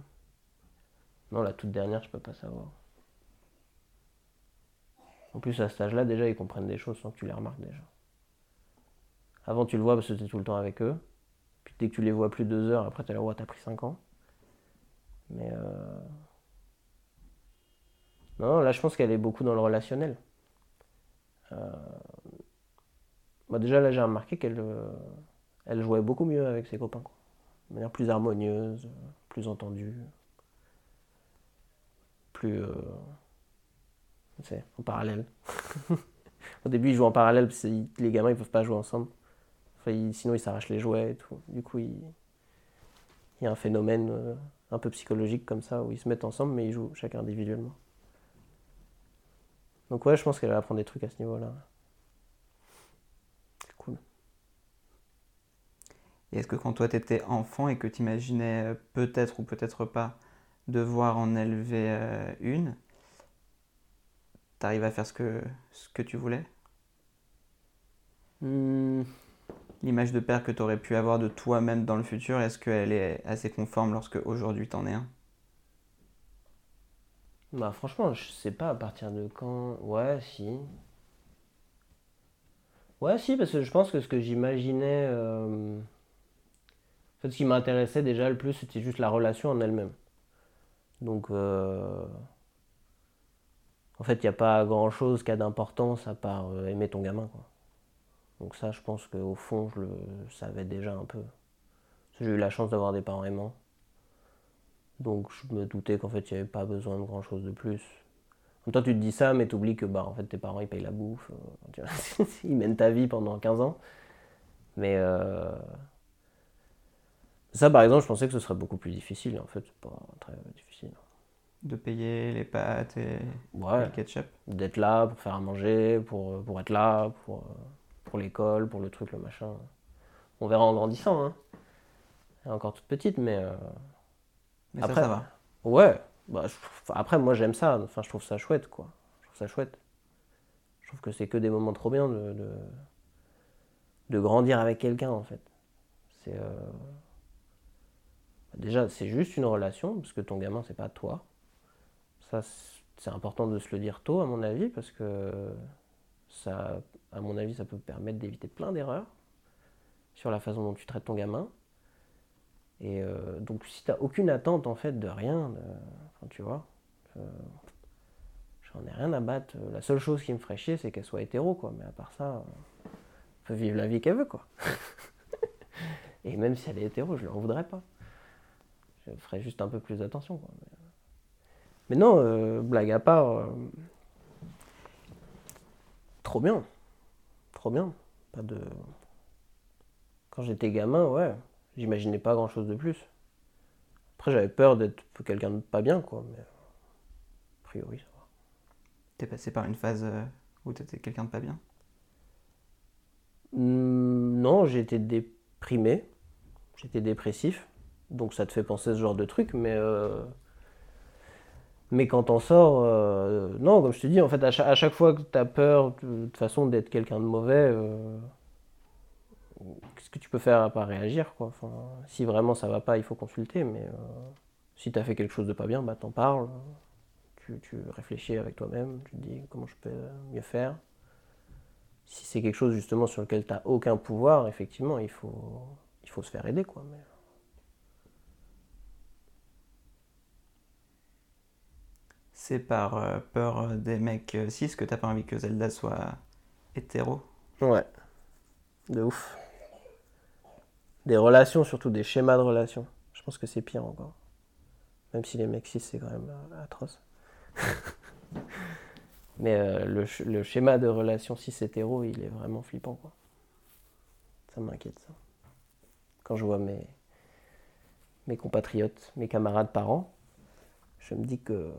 Non, 1.33 1.43
la 1.43 1.53
toute 1.53 1.73
dernière, 1.73 2.03
je 2.05 2.11
peux 2.11 2.21
pas 2.21 2.35
savoir. 2.35 2.71
En 5.35 5.41
plus, 5.41 5.61
à 5.61 5.69
cet 5.69 5.81
âge-là, 5.81 6.05
déjà, 6.05 6.29
ils 6.29 6.37
comprennent 6.37 6.69
des 6.69 6.79
choses 6.79 6.99
sans 7.01 7.11
que 7.11 7.19
tu 7.19 7.27
les 7.27 7.33
remarques 7.33 7.61
déjà. 7.61 7.83
Avant, 9.47 9.67
tu 9.67 9.77
le 9.77 9.83
vois 9.85 9.95
parce 9.95 10.09
que 10.09 10.15
tu 10.15 10.25
es 10.25 10.29
tout 10.29 10.39
le 10.39 10.45
temps 10.45 10.57
avec 10.57 10.83
eux. 10.83 10.97
Puis 11.65 11.75
dès 11.79 11.89
que 11.91 11.95
tu 11.97 12.03
les 12.03 12.13
vois 12.13 12.31
plus 12.31 12.45
de 12.45 12.51
deux 12.51 12.71
heures, 12.73 12.87
après, 12.87 13.05
tu 13.05 13.13
es 13.13 13.15
là, 13.15 13.23
ouais, 13.23 13.35
t'as 13.37 13.47
pris 13.47 13.61
5 13.61 13.85
ans. 13.85 13.99
Mais. 15.31 15.51
euh, 15.53 15.99
Non, 18.39 18.61
là, 18.61 18.73
je 18.73 18.81
pense 18.81 18.95
qu'elle 18.97 19.11
est 19.11 19.17
beaucoup 19.17 19.43
dans 19.43 19.55
le 19.55 19.61
relationnel. 19.61 20.19
Euh, 21.53 22.03
Moi, 23.49 23.59
déjà, 23.59 23.81
là, 23.81 23.91
j'ai 23.93 24.01
remarqué 24.03 24.37
qu'elle 24.37 24.59
euh, 24.59 24.89
elle 25.67 25.83
jouait 25.83 26.01
beaucoup 26.03 26.25
mieux 26.25 26.47
avec 26.47 26.67
ses 26.67 26.79
copains. 26.79 27.01
Quoi. 27.01 27.15
De 27.71 27.75
manière 27.77 27.91
plus 27.91 28.11
harmonieuse, 28.11 28.87
euh, 28.87 28.91
plus 29.29 29.49
entendue. 29.49 29.95
Plus. 32.33 32.63
euh, 32.63 32.75
tu 34.43 34.49
sais, 34.49 34.65
en 34.79 34.83
parallèle. 34.83 35.25
Au 36.67 36.69
début, 36.69 36.91
ils 36.91 36.95
jouent 36.95 37.05
en 37.05 37.13
parallèle 37.13 37.49
parce 37.49 37.63
que 37.63 37.69
les 37.99 38.11
gamins, 38.11 38.31
ils 38.31 38.37
peuvent 38.37 38.51
pas 38.51 38.63
jouer 38.63 38.77
ensemble. 38.77 39.09
Enfin, 39.83 40.13
sinon, 40.15 40.35
ils 40.35 40.41
s'arrachent 40.41 40.71
les 40.71 40.81
jouets 40.81 41.13
et 41.13 41.17
tout. 41.17 41.41
Du 41.49 41.63
coup, 41.63 41.79
il, 41.79 41.93
il 43.41 43.45
y 43.45 43.47
a 43.47 43.51
un 43.51 43.55
phénomène 43.55 44.09
euh, 44.11 44.35
un 44.71 44.79
peu 44.79 44.89
psychologique 44.91 45.45
comme 45.45 45.61
ça 45.63 45.83
où 45.83 45.93
ils 45.93 45.99
se 45.99 46.09
mettent 46.09 46.25
ensemble, 46.25 46.53
mais 46.55 46.67
ils 46.67 46.73
jouent 46.73 46.95
chacun 46.95 47.21
individuellement. 47.21 47.75
Donc, 49.91 50.07
ouais, 50.07 50.17
je 50.17 50.23
pense 50.25 50.41
qu'elle 50.41 50.51
va 50.51 50.57
apprendre 50.57 50.79
des 50.81 50.85
trucs 50.85 51.05
à 51.05 51.11
ce 51.11 51.19
niveau-là. 51.21 51.53
C'est 53.67 53.77
cool. 53.77 53.99
Et 56.33 56.39
est-ce 56.41 56.49
que 56.49 56.57
quand 56.57 56.73
toi 56.73 56.89
t'étais 56.89 57.23
enfant 57.29 57.69
et 57.69 57.79
que 57.79 57.87
t'imaginais 57.87 58.65
euh, 58.67 58.75
peut-être 58.93 59.39
ou 59.41 59.45
peut-être 59.45 59.85
pas 59.85 60.19
devoir 60.69 61.17
en 61.19 61.37
élever 61.37 61.87
euh, 61.91 62.33
une, 62.41 62.77
t'arrives 64.59 64.85
à 64.85 64.91
faire 64.91 65.07
ce 65.07 65.13
que, 65.13 65.43
ce 65.73 65.91
que 65.91 66.01
tu 66.03 66.17
voulais? 66.17 66.47
Hmm, 68.41 69.05
L'image 69.83 70.13
de 70.13 70.21
père 70.21 70.43
que 70.45 70.51
t'aurais 70.51 70.79
pu 70.81 70.97
avoir 70.97 71.19
de 71.19 71.29
toi-même 71.29 71.85
dans 71.85 71.97
le 71.97 72.03
futur, 72.03 72.41
est-ce 72.41 72.59
qu'elle 72.59 72.91
est 72.91 73.21
assez 73.27 73.51
conforme 73.51 73.93
lorsque 73.93 74.17
aujourd'hui 74.25 74.67
t'en 74.67 74.87
es 74.87 74.95
un? 74.95 75.07
Bah, 77.53 77.73
franchement, 77.73 78.13
je 78.15 78.31
sais 78.31 78.51
pas 78.51 78.71
à 78.71 78.75
partir 78.75 79.11
de 79.11 79.29
quand. 79.29 79.79
Ouais, 79.81 80.19
si. 80.21 80.59
Ouais, 83.03 83.19
si, 83.19 83.37
parce 83.37 83.53
que 83.53 83.61
je 83.63 83.71
pense 83.71 83.91
que 83.91 84.01
ce 84.01 84.09
que 84.09 84.19
j'imaginais. 84.21 85.07
euh, 85.11 85.79
En 87.19 87.23
fait, 87.23 87.31
ce 87.31 87.37
qui 87.39 87.47
m'intéressait 87.47 88.03
déjà 88.03 88.29
le 88.29 88.37
plus, 88.37 88.53
c'était 88.53 88.83
juste 88.83 88.99
la 88.99 89.09
relation 89.09 89.49
en 89.51 89.61
elle-même. 89.63 89.93
Donc, 91.01 91.31
euh, 91.31 92.07
en 93.99 94.05
fait, 94.05 94.17
il 94.17 94.23
n'y 94.25 94.29
a 94.29 94.33
pas 94.35 94.67
grand-chose 94.67 95.23
qui 95.23 95.31
a 95.31 95.37
d'importance 95.39 96.07
à 96.07 96.15
part 96.15 96.51
euh, 96.51 96.67
aimer 96.67 96.91
ton 96.91 97.01
gamin, 97.01 97.27
quoi. 97.29 97.49
Donc, 98.43 98.57
ça, 98.57 98.73
je 98.73 98.81
pense 98.81 99.07
qu'au 99.07 99.37
fond, 99.37 99.71
je 99.75 99.81
le 99.83 99.89
savais 100.31 100.65
déjà 100.65 100.93
un 100.93 101.05
peu. 101.05 101.23
J'ai 102.21 102.27
eu 102.27 102.37
la 102.37 102.51
chance 102.51 102.71
d'avoir 102.71 102.93
des 102.93 103.01
parents 103.01 103.25
aimants. 103.25 103.55
Donc, 104.99 105.29
je 105.31 105.55
me 105.55 105.65
doutais 105.65 105.97
qu'en 105.97 106.09
fait, 106.09 106.29
il 106.31 106.35
n'y 106.35 106.41
avait 106.41 106.49
pas 106.49 106.65
besoin 106.65 106.99
de 106.99 107.05
grand-chose 107.05 107.45
de 107.45 107.53
plus. 107.53 107.81
En 107.81 108.69
même 108.69 108.73
temps, 108.73 108.83
tu 108.83 108.95
te 108.95 108.99
dis 108.99 109.13
ça, 109.13 109.33
mais 109.33 109.47
tu 109.47 109.55
oublies 109.55 109.77
que 109.77 109.87
bah, 109.87 110.05
en 110.05 110.13
fait, 110.15 110.25
tes 110.25 110.39
parents, 110.39 110.59
ils 110.61 110.67
payent 110.67 110.83
la 110.83 110.91
bouffe. 110.91 111.31
euh, 111.31 111.35
tu 111.73 111.81
vois, 111.83 112.27
ils 112.45 112.57
mènent 112.57 112.77
ta 112.77 112.91
vie 112.91 113.07
pendant 113.07 113.39
15 113.39 113.61
ans. 113.61 113.79
Mais 114.77 114.97
euh, 114.97 115.53
ça, 117.53 117.71
par 117.71 117.83
exemple, 117.83 118.03
je 118.03 118.09
pensais 118.09 118.27
que 118.27 118.33
ce 118.33 118.41
serait 118.41 118.55
beaucoup 118.55 118.77
plus 118.77 118.91
difficile. 118.91 119.39
En 119.41 119.47
fait, 119.47 119.65
c'est 119.65 119.89
pas 119.89 119.97
très 120.21 120.35
difficile. 120.57 120.91
De 121.63 121.77
payer 121.77 122.33
les 122.33 122.45
pâtes 122.45 122.97
et, 122.97 123.19
le 123.55 123.91
ketchup 123.91 124.27
d'être 124.49 124.77
là 124.77 125.07
pour 125.07 125.21
faire 125.21 125.35
à 125.35 125.41
manger, 125.41 126.01
pour, 126.01 126.43
pour 126.43 126.61
être 126.61 126.71
là, 126.71 127.13
pour, 127.25 127.39
euh, 127.39 127.65
pour 128.13 128.19
l'école, 128.21 128.69
pour 128.69 128.81
le 128.81 128.91
truc, 128.91 129.11
le 129.13 129.19
machin. 129.19 129.57
On 130.41 130.47
verra 130.49 130.65
en 130.65 130.75
grandissant. 130.75 131.25
Hein. 131.25 131.35
Elle 132.45 132.53
est 132.53 132.55
encore 132.55 132.75
toute 132.75 132.85
petite, 132.87 133.19
mais... 133.19 133.37
euh, 133.39 133.53
Mais 134.75 134.83
Après- 134.83 134.95
ça, 134.95 135.03
ça 135.03 135.09
va. 135.09 135.25
Ouais, 135.65 136.01
bah, 136.29 136.47
je- 136.47 136.55
enfin, 136.83 136.95
après 136.97 137.19
moi 137.19 137.35
j'aime 137.35 137.55
ça, 137.55 137.79
enfin 137.83 138.03
je 138.03 138.09
trouve 138.09 138.23
ça 138.23 138.37
chouette 138.39 138.69
quoi. 138.69 138.89
Je 139.23 139.27
trouve 139.29 139.39
ça 139.39 139.47
chouette. 139.47 139.79
Je 140.83 140.89
trouve 140.89 141.01
que 141.01 141.13
c'est 141.13 141.29
que 141.29 141.39
des 141.39 141.51
moments 141.51 141.73
trop 141.73 141.91
bien 141.91 142.09
de, 142.09 142.33
de, 142.35 142.51
de 144.11 144.21
grandir 144.21 144.61
avec 144.61 144.79
quelqu'un 144.79 145.11
en 145.11 145.23
fait. 145.23 145.41
C'est 146.25 146.37
euh, 146.37 146.51
déjà 148.57 148.89
c'est 148.89 149.09
juste 149.09 149.37
une 149.37 149.45
relation 149.45 149.95
parce 150.01 150.13
que 150.13 150.21
ton 150.21 150.39
gamin 150.39 150.63
c'est 150.67 150.75
pas 150.77 150.89
toi. 150.89 151.25
Ça 152.31 152.43
c'est- 152.43 152.83
c'est 152.99 153.11
important 153.11 153.47
de 153.49 153.59
se 153.59 153.69
le 153.73 153.81
dire 153.81 154.01
tôt 154.03 154.21
à 154.21 154.27
mon 154.27 154.43
avis 154.43 154.69
parce 154.69 154.91
que 154.93 155.33
ça 156.29 156.81
à 157.13 157.21
mon 157.21 157.37
avis 157.37 157.55
ça 157.55 157.65
peut 157.65 157.79
permettre 157.79 158.19
d'éviter 158.19 158.49
plein 158.49 158.73
d'erreurs 158.73 159.07
sur 160.15 160.31
la 160.31 160.41
façon 160.41 160.63
dont 160.63 160.75
tu 160.75 160.87
traites 160.87 161.05
ton 161.05 161.15
gamin. 161.15 161.49
Et 162.81 163.03
euh, 163.03 163.39
donc 163.41 163.65
si 163.67 163.85
t'as 163.85 163.97
aucune 164.01 164.29
attente 164.31 164.67
en 164.67 164.75
fait 164.75 164.99
de 164.99 165.09
rien, 165.09 165.53
tu 166.31 166.43
vois, 166.43 166.67
je- 167.15 167.21
j'en 168.73 168.85
ai 168.87 168.91
rien 168.91 169.13
à 169.13 169.21
battre. 169.21 169.57
La 169.73 169.83
seule 169.83 169.99
chose 169.99 170.23
qui 170.23 170.33
me 170.33 170.39
ferait 170.39 170.57
chier, 170.57 170.77
c'est 170.77 170.91
qu'elle 170.91 171.05
soit 171.05 171.23
hétéro, 171.23 171.55
quoi. 171.55 171.73
Mais 171.79 171.85
à 171.85 171.93
part 171.93 172.13
ça, 172.13 172.25
euh, 172.25 172.41
elle 172.85 172.91
peut 173.45 173.55
vivre 173.55 173.77
la 173.77 173.87
vie 173.87 174.01
qu'elle 174.01 174.17
veut, 174.17 174.25
quoi. 174.25 174.47
Et 176.25 176.37
même 176.37 176.57
si 176.57 176.71
elle 176.71 176.79
est 176.79 176.85
hétéro, 176.85 177.17
je 177.17 177.23
lui 177.23 177.29
en 177.29 177.39
voudrais 177.41 177.65
pas. 177.65 177.83
Je 179.07 179.13
ferais 179.17 179.41
juste 179.41 179.61
un 179.61 179.69
peu 179.69 179.81
plus 179.81 179.99
d'attention, 179.99 180.37
quoi. 180.39 180.49
Mais, 180.61 180.67
mais 181.91 181.97
non, 181.97 182.19
euh, 182.19 182.61
blague 182.63 182.91
à 182.91 182.99
part, 183.01 183.29
euh, 183.29 183.47
trop 186.23 186.41
bien, 186.41 186.63
trop 187.63 187.71
bien. 187.71 187.95
Pas 188.33 188.43
de. 188.43 188.59
Quand 190.31 190.43
j'étais 190.43 190.73
gamin, 190.73 191.07
ouais, 191.07 191.33
j'imaginais 191.77 192.19
pas 192.19 192.35
grand 192.35 192.49
chose 192.49 192.67
de 192.67 192.75
plus. 192.75 193.07
Après, 194.19 194.33
j'avais 194.33 194.49
peur 194.49 194.79
d'être 194.79 195.05
quelqu'un 195.27 195.51
de 195.51 195.61
pas 195.61 195.83
bien, 195.83 196.01
quoi. 196.01 196.25
Mais 196.33 196.41
a 196.41 196.47
priori, 197.65 197.99
ça 197.99 198.05
va. 198.17 198.27
T'es 199.19 199.27
passé 199.27 199.51
par 199.53 199.65
une 199.67 199.75
phase 199.77 200.05
euh, 200.05 200.25
où 200.67 200.73
t'étais 200.75 200.99
quelqu'un 200.99 201.25
de 201.25 201.31
pas 201.31 201.41
bien? 201.41 201.59
Hmm, 203.53 204.41
Non, 204.41 204.67
j'étais 204.67 204.99
déprimé. 204.99 206.05
J'étais 206.77 207.01
dépressif. 207.01 207.69
Donc 208.11 208.35
ça 208.35 208.47
te 208.47 208.53
fait 208.53 208.65
penser 208.65 208.91
à 208.91 208.95
ce 208.95 209.01
genre 209.01 209.17
de 209.17 209.25
truc, 209.25 209.55
mais. 209.55 209.73
euh, 209.73 210.25
Mais 211.93 212.07
quand 212.09 212.23
t'en 212.23 212.39
sors, 212.39 212.85
euh, 212.85 213.51
non, 213.61 213.83
comme 213.83 213.93
je 213.93 214.01
te 214.01 214.07
dis, 214.07 214.23
en 214.23 214.29
fait, 214.29 214.43
à 214.43 214.51
chaque, 214.51 214.95
fois 214.95 215.13
que 215.13 215.21
t'as 215.21 215.45
peur 215.45 215.95
de, 216.03 216.25
toute 216.25 216.39
façon 216.39 216.67
d'être 216.67 216.89
quelqu'un 216.89 217.21
de 217.21 217.25
mauvais, 217.27 217.53
euh, 217.55 218.19
qu'est-ce 219.95 220.09
que 220.09 220.19
tu 220.19 220.31
peux 220.31 220.39
faire 220.39 220.63
à 220.63 220.71
part 220.71 220.89
réagir, 220.89 221.35
quoi? 221.35 221.49
Enfin, 221.49 221.71
si 222.07 222.25
vraiment 222.25 222.55
ça 222.55 222.67
va 222.67 222.81
pas, 222.81 222.97
il 222.97 223.03
faut 223.03 223.15
consulter, 223.15 223.63
mais 223.63 223.83
euh, 223.83 223.93
si 224.75 224.91
t'as 224.91 225.03
fait 225.05 225.15
quelque 225.15 225.33
chose 225.33 225.47
de 225.47 225.53
pas 225.53 225.67
bien, 225.67 225.83
bah 225.83 225.95
t'en 225.95 226.11
parles. 226.11 226.49
Tu, 227.45 227.59
tu 227.61 227.77
réfléchis 227.95 228.39
avec 228.39 228.57
toi-même, 228.57 229.01
tu 229.05 229.17
te 229.17 229.23
dis 229.27 229.43
comment 229.51 229.67
je 229.67 229.77
peux 229.83 229.91
mieux 230.33 230.41
faire. 230.41 230.75
Si 232.07 232.25
c'est 232.25 232.41
quelque 232.41 232.55
chose 232.55 232.75
justement 232.75 233.07
sur 233.07 233.21
lequel 233.21 233.45
t'as 233.45 233.61
aucun 233.67 233.99
pouvoir, 233.99 234.49
effectivement, 234.49 234.99
il 234.99 235.11
faut, 235.11 235.61
il 236.05 236.11
faut 236.11 236.23
se 236.23 236.31
faire 236.31 236.47
aider, 236.47 236.65
quoi. 236.65 236.85
C'est 242.53 242.59
par 242.59 242.99
euh, 242.99 243.19
peur 243.33 243.61
euh, 243.61 243.77
des 243.77 243.99
mecs 243.99 244.35
euh, 244.35 244.51
cis 244.51 244.77
que 244.77 244.85
t'as 244.85 244.99
pas 244.99 245.09
envie 245.09 245.25
que 245.25 245.39
Zelda 245.39 245.71
soit 245.71 246.19
hétéro 246.77 247.23
Ouais, 247.61 247.87
de 248.89 249.03
ouf. 249.03 249.37
Des 251.07 251.17
relations, 251.17 251.63
surtout 251.63 251.91
des 251.91 252.03
schémas 252.03 252.37
de 252.37 252.43
relations. 252.43 252.87
Je 253.13 253.23
pense 253.23 253.39
que 253.39 253.47
c'est 253.47 253.63
pire 253.63 253.85
encore. 253.85 254.15
Même 255.15 255.25
si 255.25 255.39
les 255.39 255.47
mecs 255.47 255.67
cis, 255.67 255.81
c'est 255.81 255.99
quand 255.99 256.11
même 256.11 256.31
atroce. 256.63 257.01
Mais 259.39 259.85
le, 259.85 260.05
sch- 260.07 260.25
le 260.25 260.43
schéma 260.43 260.79
de 260.79 260.87
relation 260.89 261.37
cis 261.37 261.55
hétéro, 261.63 262.05
il 262.05 262.23
est 262.23 262.29
vraiment 262.29 262.63
flippant, 262.63 262.95
quoi. 262.95 263.13
Ça 264.55 264.61
m'inquiète, 264.61 264.99
ça. 265.01 265.13
Quand 266.25 266.35
je 266.37 266.45
vois 266.45 266.59
mes, 266.59 266.87
mes 268.27 268.37
compatriotes, 268.37 269.13
mes 269.17 269.29
camarades 269.29 269.73
parents, 269.73 270.13
je 271.01 271.15
me 271.15 271.25
dis 271.25 271.39
que 271.41 271.73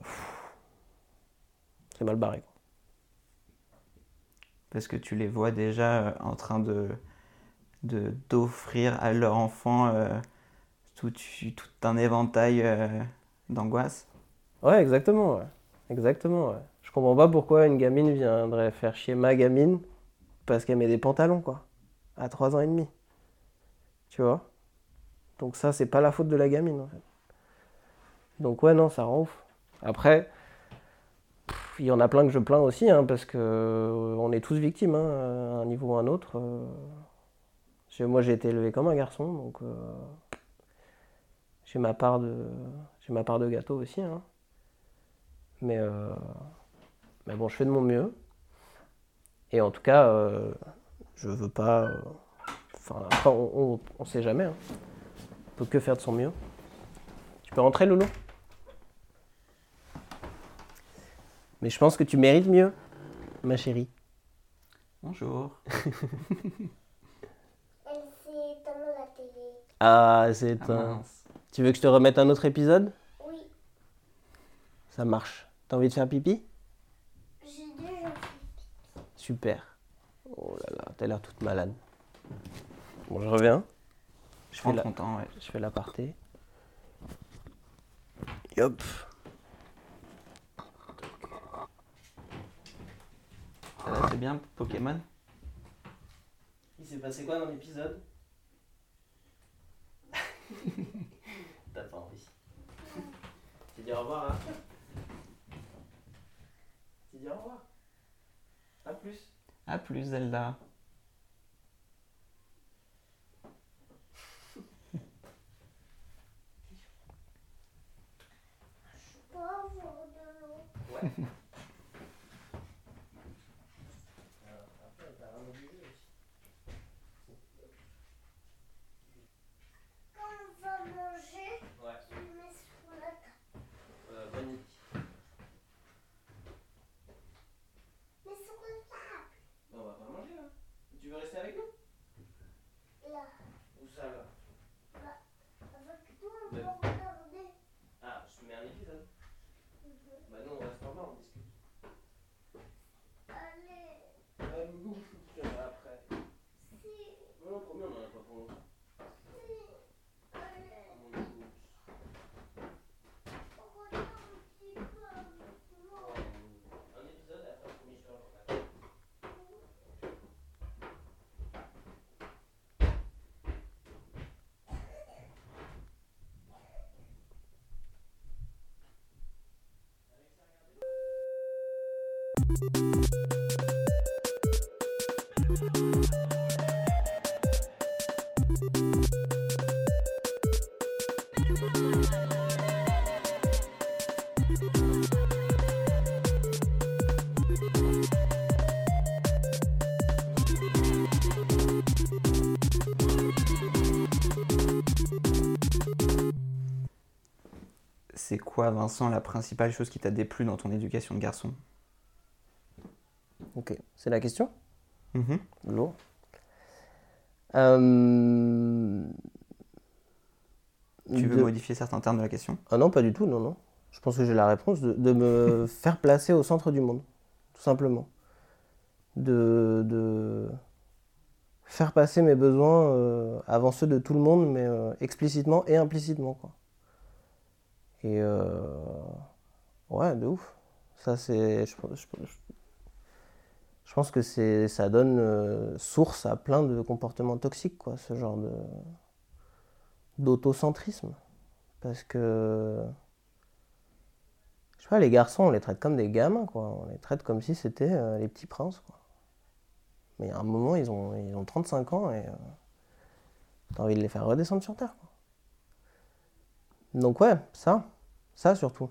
mal 2.04 2.16
barré, 2.16 2.42
quoi. 2.42 2.54
Parce 4.72 4.88
que 4.88 4.96
tu 4.98 5.16
les 5.16 5.28
vois 5.28 5.52
déjà 5.52 6.08
euh, 6.08 6.12
en 6.20 6.36
train 6.36 6.60
de 6.60 6.90
d'offrir 8.30 8.98
à 9.04 9.14
leur 9.14 9.38
enfant 9.38 9.88
euh, 9.88 10.08
tout, 10.96 11.12
tout 11.12 11.70
un 11.84 11.98
éventail 11.98 12.62
euh, 12.64 12.88
d'angoisse. 13.50 14.08
Ouais, 14.64 14.82
exactement, 14.82 15.38
ouais. 15.38 15.46
Exactement, 15.90 16.50
ouais. 16.50 16.62
Je 16.82 16.92
comprends 16.92 17.16
pas 17.16 17.28
pourquoi 17.28 17.68
une 17.68 17.78
gamine 17.78 18.12
viendrait 18.14 18.72
faire 18.72 18.96
chier 18.96 19.16
ma 19.16 19.36
gamine 19.36 19.80
parce 20.46 20.66
qu'elle 20.66 20.78
met 20.78 20.88
des 20.88 20.98
pantalons, 20.98 21.42
quoi. 21.42 21.66
À 22.18 22.30
3 22.30 22.56
ans 22.56 22.62
et 22.62 22.68
demi. 22.68 22.88
Tu 24.10 24.22
vois? 24.22 24.50
Donc 25.40 25.56
ça, 25.56 25.74
c'est 25.74 25.86
pas 25.88 26.02
la 26.02 26.12
faute 26.12 26.30
de 26.30 26.36
la 26.38 26.50
gamine, 26.50 26.82
en 26.82 26.88
fait. 26.88 27.02
Donc 28.40 28.64
ouais, 28.64 28.74
non, 28.74 28.90
ça 28.90 29.04
rend 29.04 29.22
ouf. 29.22 29.44
Après, 29.82 30.30
il 31.80 31.86
y 31.86 31.92
en 31.92 32.00
a 32.00 32.08
plein 32.08 32.24
que 32.26 32.32
je 32.32 32.40
plains 32.40 32.60
aussi, 32.60 32.90
hein, 32.90 33.04
parce 33.04 33.26
que 33.26 33.38
euh, 33.38 34.16
on 34.18 34.32
est 34.32 34.42
tous 34.42 34.56
victimes, 34.56 34.96
hein, 34.96 35.08
à 35.08 35.62
un 35.62 35.66
niveau 35.66 35.88
ou 35.94 35.96
à 35.96 36.00
un 36.02 36.08
autre. 36.08 36.38
euh. 36.40 36.66
Moi, 38.00 38.22
j'ai 38.24 38.34
été 38.34 38.50
élevé 38.50 38.72
comme 38.72 38.88
un 38.88 38.96
garçon, 38.96 39.32
donc 39.32 39.62
euh, 39.62 39.74
j'ai 41.66 41.78
ma 41.80 41.94
part 41.94 42.20
de, 42.20 42.48
ma 43.10 43.24
part 43.24 43.38
de 43.40 43.48
gâteau 43.50 43.76
aussi, 43.76 44.02
hein. 44.02 44.22
Mais, 45.62 45.78
euh, 45.78 46.10
mais 47.28 47.36
bon, 47.36 47.48
je 47.48 47.56
fais 47.56 47.66
de 47.66 47.70
mon 47.70 47.82
mieux. 47.82 48.14
Et 49.52 49.62
en 49.62 49.70
tout 49.72 49.82
cas, 49.82 50.08
euh, 50.08 50.52
je 51.16 51.30
veux 51.30 51.50
pas. 51.50 51.84
euh, 51.84 51.98
Enfin, 52.76 53.08
on, 53.32 53.52
on, 53.56 53.80
on 54.00 54.06
sait 54.06 54.22
jamais. 54.22 54.46
On 54.48 54.54
peut 55.56 55.66
que 55.66 55.80
faire 55.80 55.96
de 55.96 56.02
son 56.02 56.12
mieux. 56.12 56.32
Tu 57.44 57.54
peux 57.54 57.62
rentrer, 57.62 57.86
Loulou? 57.86 58.06
Mais 61.64 61.70
je 61.70 61.80
pense 61.80 61.96
que 61.96 62.04
tu 62.04 62.18
mérites 62.18 62.48
mieux, 62.48 62.74
ma 63.42 63.56
chérie. 63.56 63.88
Bonjour. 65.02 65.62
Elle 65.66 65.80
s'est 68.22 68.52
éteinte 68.60 68.76
la 69.00 69.08
télé. 69.16 69.54
Ah, 69.80 70.28
c'est 70.34 70.62
Ah, 70.64 70.74
un. 70.74 71.04
Tu 71.54 71.64
veux 71.64 71.72
que 71.72 71.78
je 71.78 71.82
te 71.82 71.88
remette 71.88 72.18
un 72.18 72.30
autre 72.30 72.44
épisode? 72.44 72.92
Oui, 73.26 73.48
Ça 74.90 75.06
marche. 75.06 75.48
T'as 75.70 75.78
envie 75.78 75.88
de 75.88 75.94
faire 75.94 76.10
pipi? 76.10 76.44
J'ai 77.46 77.64
déjà 77.78 78.10
fait. 78.10 79.02
Super. 79.16 79.78
Oh 80.36 80.58
là 80.60 80.76
là, 80.76 80.92
t'as 80.98 81.08
l'air 81.08 81.22
toute 81.22 81.42
malade. 81.44 81.72
Bon, 83.08 83.22
je 83.22 83.28
reviens. 83.30 83.64
Je 84.52 84.70
la, 84.70 84.82
ton 84.82 84.92
temps, 84.92 85.16
ouais. 85.16 85.30
je 85.40 85.50
fais 85.50 85.60
l'aparté. 85.62 86.14
Et 88.58 88.62
hop. 88.62 88.82
Ça 93.84 93.92
va, 93.92 94.08
c'est 94.10 94.18
bien, 94.18 94.40
Pokémon 94.56 95.00
Il 96.80 96.86
s'est 96.86 97.00
passé 97.00 97.26
quoi 97.26 97.40
dans 97.40 97.48
l'épisode 97.50 98.02
T'as 101.74 101.84
pas 101.84 101.98
envie. 101.98 102.24
Tu 103.76 103.82
dis 103.82 103.92
au 103.92 104.00
revoir 104.00 104.32
hein 104.32 104.36
Tu 107.12 107.18
dis 107.18 107.28
au 107.28 107.34
revoir. 107.36 107.58
A 108.86 108.94
plus. 108.94 109.32
À 109.68 109.78
plus, 109.80 110.04
Zelda. 110.04 110.58
Pour 119.32 119.42
avoir 119.42 120.06
de 120.08 120.40
l'eau. 120.42 120.66
Ouais. 120.94 121.12
Quand 130.16 130.22
on 130.22 130.62
va 130.62 130.78
manger, 130.86 131.62
Ouais. 131.84 132.00
tu 132.10 132.16
le 132.16 132.22
mets 132.42 132.52
sur 132.54 132.92
la 133.00 133.08
table. 133.08 133.66
Euh, 134.12 134.30
bonne 134.32 134.50
idée. 134.54 134.64
Mais 138.26 138.36
sur 138.36 138.54
la 138.54 138.70
table. 138.70 139.30
Bah, 139.72 139.78
on 139.80 139.84
va 139.84 139.94
pas 139.94 140.10
manger 140.12 140.36
là. 140.36 140.44
Tu 141.02 141.10
veux 141.10 141.18
rester 141.18 141.38
avec 141.38 141.56
nous 141.58 143.10
Là. 143.12 143.26
Où 143.82 143.88
ça 143.88 144.04
là 144.04 144.26
Avec 145.76 146.20
toi, 146.20 146.30
on 146.52 146.56
Ouais. 146.56 146.62
va 146.62 146.72
regarder. 146.72 147.48
Ah, 148.02 148.26
je 148.30 148.40
te 148.40 148.46
mets 148.46 148.56
un 148.56 148.64
épisode. 148.66 149.08
Bah 150.34 150.40
non, 150.48 150.54
on 150.54 150.64
reste 150.66 150.82
en 150.84 150.94
bas, 150.96 151.10
on 151.12 151.16
discute. 151.22 151.46
Allez. 153.30 154.02
Ah, 154.40 154.66
Loulou, 154.72 154.96
je 154.98 155.42
te 155.42 155.46
verrai 155.46 155.66
après. 155.66 156.00
Si. 156.10 156.18
Non, 157.46 157.52
non, 157.52 157.60
promis, 157.60 157.84
on 157.84 157.94
en 157.94 158.02
a 158.02 158.10
pas 158.10 158.24
pour 158.26 158.38
longtemps. 158.38 158.66
Si. 159.30 159.54
Allez. 160.34 160.90
Mon 161.04 161.10
Loulou. 161.14 161.46
Regarde 163.62 164.10
un 164.10 164.42
petit 164.58 164.74
peu 164.90 165.06
avec 165.06 165.30
moi. 165.86 166.18
Un 166.98 167.06
épisode 167.06 167.46
et 167.46 167.52
après, 167.54 167.78
promis, 167.78 167.94
je 167.94 168.02
te 168.02 168.10
rejoins. 168.10 168.34
C'est 208.16 208.38
quoi, 208.38 208.72
Vincent, 208.72 209.10
la 209.10 209.22
principale 209.22 209.72
chose 209.72 209.90
qui 209.90 210.00
t'a 210.00 210.12
déplu 210.12 210.46
dans 210.46 210.58
ton 210.58 210.72
éducation 210.72 211.16
de 211.16 211.20
garçon? 211.20 211.54
C'est 214.04 214.10
la 214.10 214.20
question? 214.20 214.50
Mhm. 215.14 215.40
Lourd. 215.68 215.96
Euh... 217.56 219.04
Tu 221.14 221.28
veux 221.28 221.38
de- 221.38 221.42
modifier 221.42 221.76
certains 221.76 222.00
termes 222.02 222.18
de 222.18 222.22
la 222.24 222.30
question? 222.30 222.58
Ah 222.70 222.78
non, 222.78 222.90
pas 222.90 223.02
du 223.02 223.14
tout, 223.14 223.26
non, 223.26 223.40
non. 223.40 223.56
Je 223.92 224.00
pense 224.02 224.18
que 224.18 224.26
j'ai 224.26 224.34
la 224.34 224.48
réponse 224.48 224.82
de, 224.82 224.94
de 224.94 225.14
me 225.14 225.66
faire 225.68 226.00
placer 226.00 226.34
au 226.34 226.44
centre 226.44 226.72
du 226.72 226.82
monde, 226.82 227.02
tout 227.54 227.62
simplement. 227.62 228.10
De, 229.16 229.84
de 229.86 230.50
faire 231.66 231.92
passer 231.92 232.22
mes 232.22 232.36
besoins 232.36 232.92
euh, 232.94 233.40
avant 233.48 233.72
ceux 233.74 233.88
de 233.88 233.98
tout 234.00 234.14
le 234.14 234.20
monde, 234.22 234.48
mais 234.50 234.64
euh, 234.66 234.94
explicitement 235.02 235.66
et 235.68 235.76
implicitement, 235.78 236.34
quoi. 236.36 236.52
Et 238.04 238.20
euh, 238.22 238.70
ouais, 239.90 240.16
de 240.16 240.26
ouf. 240.26 240.54
Ça, 240.98 241.18
c'est. 241.18 241.66
Je, 241.66 241.76
je- 241.94 242.26
je- 242.26 242.38
je 243.86 243.94
pense 243.94 244.12
que 244.12 244.22
c'est, 244.22 244.68
ça 244.68 244.90
donne 244.90 245.20
euh, 245.20 245.78
source 245.78 246.26
à 246.26 246.36
plein 246.36 246.64
de 246.64 246.82
comportements 246.82 247.38
toxiques, 247.38 247.78
quoi, 247.78 247.98
ce 247.98 248.14
genre 248.16 248.38
de 248.38 248.52
d'autocentrisme. 250.20 251.14
Parce 251.82 252.04
que 252.04 252.84
je 254.78 254.84
sais 254.84 254.90
pas, 254.90 255.00
les 255.00 255.10
garçons, 255.10 255.44
on 255.44 255.50
les 255.50 255.60
traite 255.60 255.80
comme 255.80 255.96
des 255.96 256.10
gamins, 256.10 256.46
quoi. 256.46 256.62
On 256.64 256.86
les 256.86 256.98
traite 256.98 257.24
comme 257.24 257.42
si 257.42 257.56
c'était 257.56 257.92
euh, 257.92 258.18
les 258.20 258.28
petits 258.28 258.48
princes, 258.48 258.80
quoi. 258.82 258.96
Mais 260.20 260.32
à 260.32 260.40
un 260.40 260.44
moment, 260.44 260.76
ils 260.76 260.92
ont, 260.92 261.16
ils 261.16 261.36
ont 261.36 261.46
35 261.46 261.94
ans 261.94 262.12
et 262.12 262.20
euh, 262.28 262.32
t'as 263.76 263.84
envie 263.84 263.96
de 263.96 264.02
les 264.02 264.10
faire 264.10 264.26
redescendre 264.26 264.64
sur 264.64 264.76
Terre. 264.76 264.96
Donc 266.94 267.20
ouais, 267.22 267.36
ça. 267.54 267.90
Ça 268.36 268.56
surtout. 268.56 268.90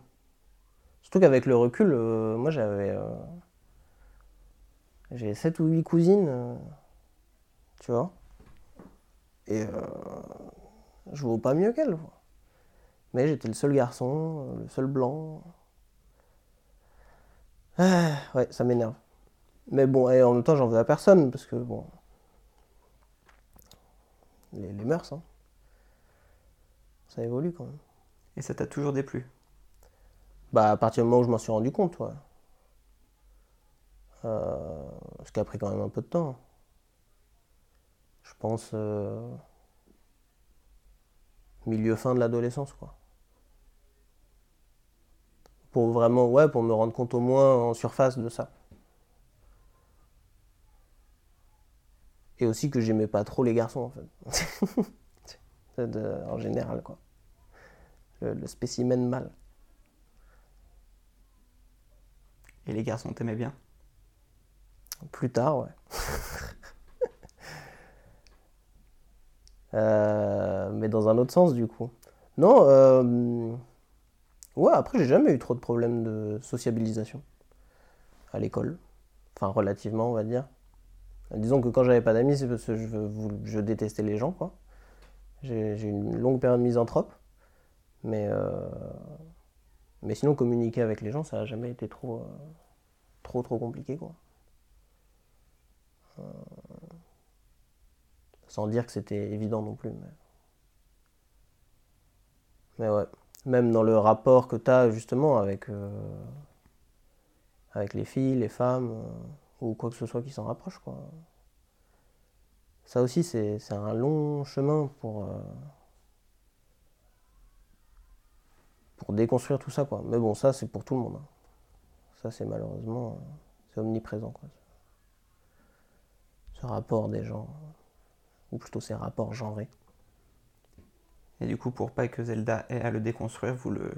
Surtout 1.02 1.20
qu'avec 1.20 1.46
le 1.46 1.56
recul, 1.56 1.94
moi 2.36 2.50
j'avais... 2.50 2.96
j'ai 5.14 5.34
7 5.34 5.60
ou 5.60 5.66
8 5.66 5.82
cousines, 5.82 6.26
euh, 6.28 6.54
tu 7.80 7.92
vois. 7.92 8.12
Et 9.46 9.62
euh, 9.62 9.70
je 11.12 11.22
vaux 11.24 11.38
pas 11.38 11.54
mieux 11.54 11.72
qu'elles. 11.72 11.98
Mais 13.14 13.28
j'étais 13.28 13.48
le 13.48 13.54
seul 13.54 13.74
garçon, 13.74 14.48
euh, 14.56 14.62
le 14.62 14.68
seul 14.68 14.86
blanc. 14.86 15.42
Ah, 17.78 18.16
ouais, 18.34 18.48
ça 18.50 18.64
m'énerve. 18.64 18.94
Mais 19.70 19.86
bon, 19.86 20.10
et 20.10 20.22
en 20.22 20.34
même 20.34 20.44
temps, 20.44 20.56
j'en 20.56 20.68
veux 20.68 20.78
à 20.78 20.84
personne, 20.84 21.30
parce 21.30 21.46
que 21.46 21.56
bon. 21.56 21.86
Les, 24.52 24.72
les 24.72 24.84
mœurs, 24.84 25.12
hein. 25.12 25.22
Ça 27.08 27.22
évolue 27.22 27.52
quand 27.52 27.64
même. 27.64 27.78
Et 28.36 28.42
ça 28.42 28.54
t'a 28.54 28.66
toujours 28.66 28.92
déplu? 28.92 29.28
Bah, 30.52 30.70
à 30.70 30.76
partir 30.76 31.04
du 31.04 31.10
moment 31.10 31.20
où 31.20 31.24
je 31.24 31.30
m'en 31.30 31.38
suis 31.38 31.52
rendu 31.52 31.70
compte, 31.70 31.98
ouais. 31.98 32.08
Euh, 34.24 34.88
ce 35.24 35.32
qui 35.32 35.40
a 35.40 35.44
pris 35.44 35.58
quand 35.58 35.70
même 35.70 35.80
un 35.80 35.88
peu 35.88 36.00
de 36.02 36.06
temps. 36.06 36.38
Je 38.22 38.32
pense. 38.38 38.70
euh, 38.74 39.20
milieu 41.66 41.96
fin 41.96 42.14
de 42.14 42.20
l'adolescence, 42.20 42.72
quoi. 42.72 42.96
Pour 45.72 45.90
vraiment, 45.90 46.30
ouais, 46.30 46.48
pour 46.48 46.62
me 46.62 46.72
rendre 46.72 46.92
compte 46.92 47.14
au 47.14 47.20
moins 47.20 47.56
en 47.56 47.74
surface 47.74 48.16
de 48.16 48.28
ça. 48.28 48.52
Et 52.40 52.46
aussi 52.46 52.68
que 52.70 52.80
j'aimais 52.80 53.06
pas 53.06 53.24
trop 53.24 53.42
les 53.42 53.54
garçons, 53.54 53.80
en 53.80 53.90
fait. 53.90 54.86
En 56.28 56.38
général, 56.38 56.82
quoi. 56.82 56.98
Le, 58.22 58.32
le 58.32 58.46
spécimen 58.46 59.06
mâle. 59.06 59.30
Et 62.66 62.72
les 62.72 62.82
garçons 62.82 63.12
t'aimaient 63.12 63.36
bien? 63.36 63.54
Plus 65.10 65.30
tard, 65.30 65.58
ouais. 65.58 65.68
Euh, 69.74 70.70
mais 70.72 70.88
dans 70.88 71.08
un 71.08 71.18
autre 71.18 71.32
sens, 71.32 71.54
du 71.54 71.66
coup. 71.66 71.90
Non, 72.38 72.68
euh, 72.68 73.54
ouais, 74.56 74.72
après, 74.72 74.98
j'ai 74.98 75.06
jamais 75.06 75.32
eu 75.32 75.38
trop 75.38 75.54
de 75.54 75.60
problèmes 75.60 76.02
de 76.04 76.38
sociabilisation 76.42 77.22
à 78.32 78.38
l'école. 78.38 78.78
Enfin, 79.36 79.48
relativement, 79.48 80.10
on 80.10 80.12
va 80.12 80.24
dire. 80.24 80.46
Disons 81.34 81.60
que 81.62 81.68
quand 81.68 81.84
j'avais 81.84 82.02
pas 82.02 82.12
d'amis, 82.12 82.36
c'est 82.38 82.48
parce 82.48 82.64
que 82.64 82.76
je, 82.76 83.60
détestais 83.60 84.02
les 84.02 84.18
gens, 84.18 84.32
quoi. 84.32 84.54
J'ai 85.42 85.82
une 85.82 86.16
longue 86.18 86.40
période 86.40 86.60
misanthrope. 86.60 87.12
Mais, 88.04 88.26
euh, 88.28 88.68
mais 90.02 90.14
sinon, 90.14 90.34
communiquer 90.34 90.82
avec 90.82 91.00
les 91.00 91.10
gens, 91.10 91.24
ça 91.24 91.40
a 91.40 91.44
jamais 91.46 91.70
été 91.70 91.88
trop, 91.88 92.26
trop, 93.22 93.42
trop 93.42 93.58
compliqué, 93.58 93.96
quoi. 93.96 94.12
Sans 98.48 98.66
dire 98.66 98.84
que 98.86 98.92
c'était 98.92 99.30
évident 99.32 99.62
non 99.62 99.74
plus. 99.74 99.90
Mais, 99.90 100.10
mais 102.78 102.88
ouais. 102.90 103.06
Même 103.44 103.72
dans 103.72 103.82
le 103.82 103.98
rapport 103.98 104.46
que 104.46 104.56
tu 104.56 104.70
as 104.70 104.90
justement 104.90 105.38
avec, 105.38 105.68
euh, 105.68 106.24
avec 107.72 107.94
les 107.94 108.04
filles, 108.04 108.36
les 108.36 108.48
femmes, 108.48 108.90
euh, 108.92 109.02
ou 109.60 109.74
quoi 109.74 109.90
que 109.90 109.96
ce 109.96 110.06
soit 110.06 110.22
qui 110.22 110.30
s'en 110.30 110.44
rapproche. 110.44 110.78
Quoi. 110.78 110.96
Ça 112.84 113.02
aussi, 113.02 113.24
c'est 113.24 113.72
un 113.72 113.94
long 113.94 114.44
chemin 114.44 114.88
pour, 115.00 115.24
euh, 115.24 115.40
pour 118.96 119.12
déconstruire 119.12 119.58
tout 119.58 119.70
ça. 119.70 119.84
Quoi. 119.84 120.02
Mais 120.04 120.18
bon, 120.18 120.34
ça, 120.34 120.52
c'est 120.52 120.66
pour 120.68 120.84
tout 120.84 120.94
le 120.94 121.00
monde. 121.00 121.16
hein. 121.16 121.26
Ça, 122.22 122.30
c'est 122.30 122.44
malheureusement, 122.44 123.12
euh, 123.12 123.24
c'est 123.70 123.80
omniprésent. 123.80 124.30
Quoi. 124.30 124.48
Ce 126.62 126.66
rapport 126.66 127.08
des 127.08 127.24
gens 127.24 127.48
ou 128.52 128.58
plutôt 128.58 128.78
ces 128.80 128.94
rapports 128.94 129.34
genrés. 129.34 129.68
Et 131.40 131.46
du 131.46 131.56
coup, 131.56 131.72
pour 131.72 131.90
pas 131.90 132.06
que 132.06 132.22
Zelda 132.22 132.66
ait 132.68 132.80
à 132.80 132.92
le 132.92 133.00
déconstruire, 133.00 133.56
vous 133.56 133.70
le, 133.70 133.90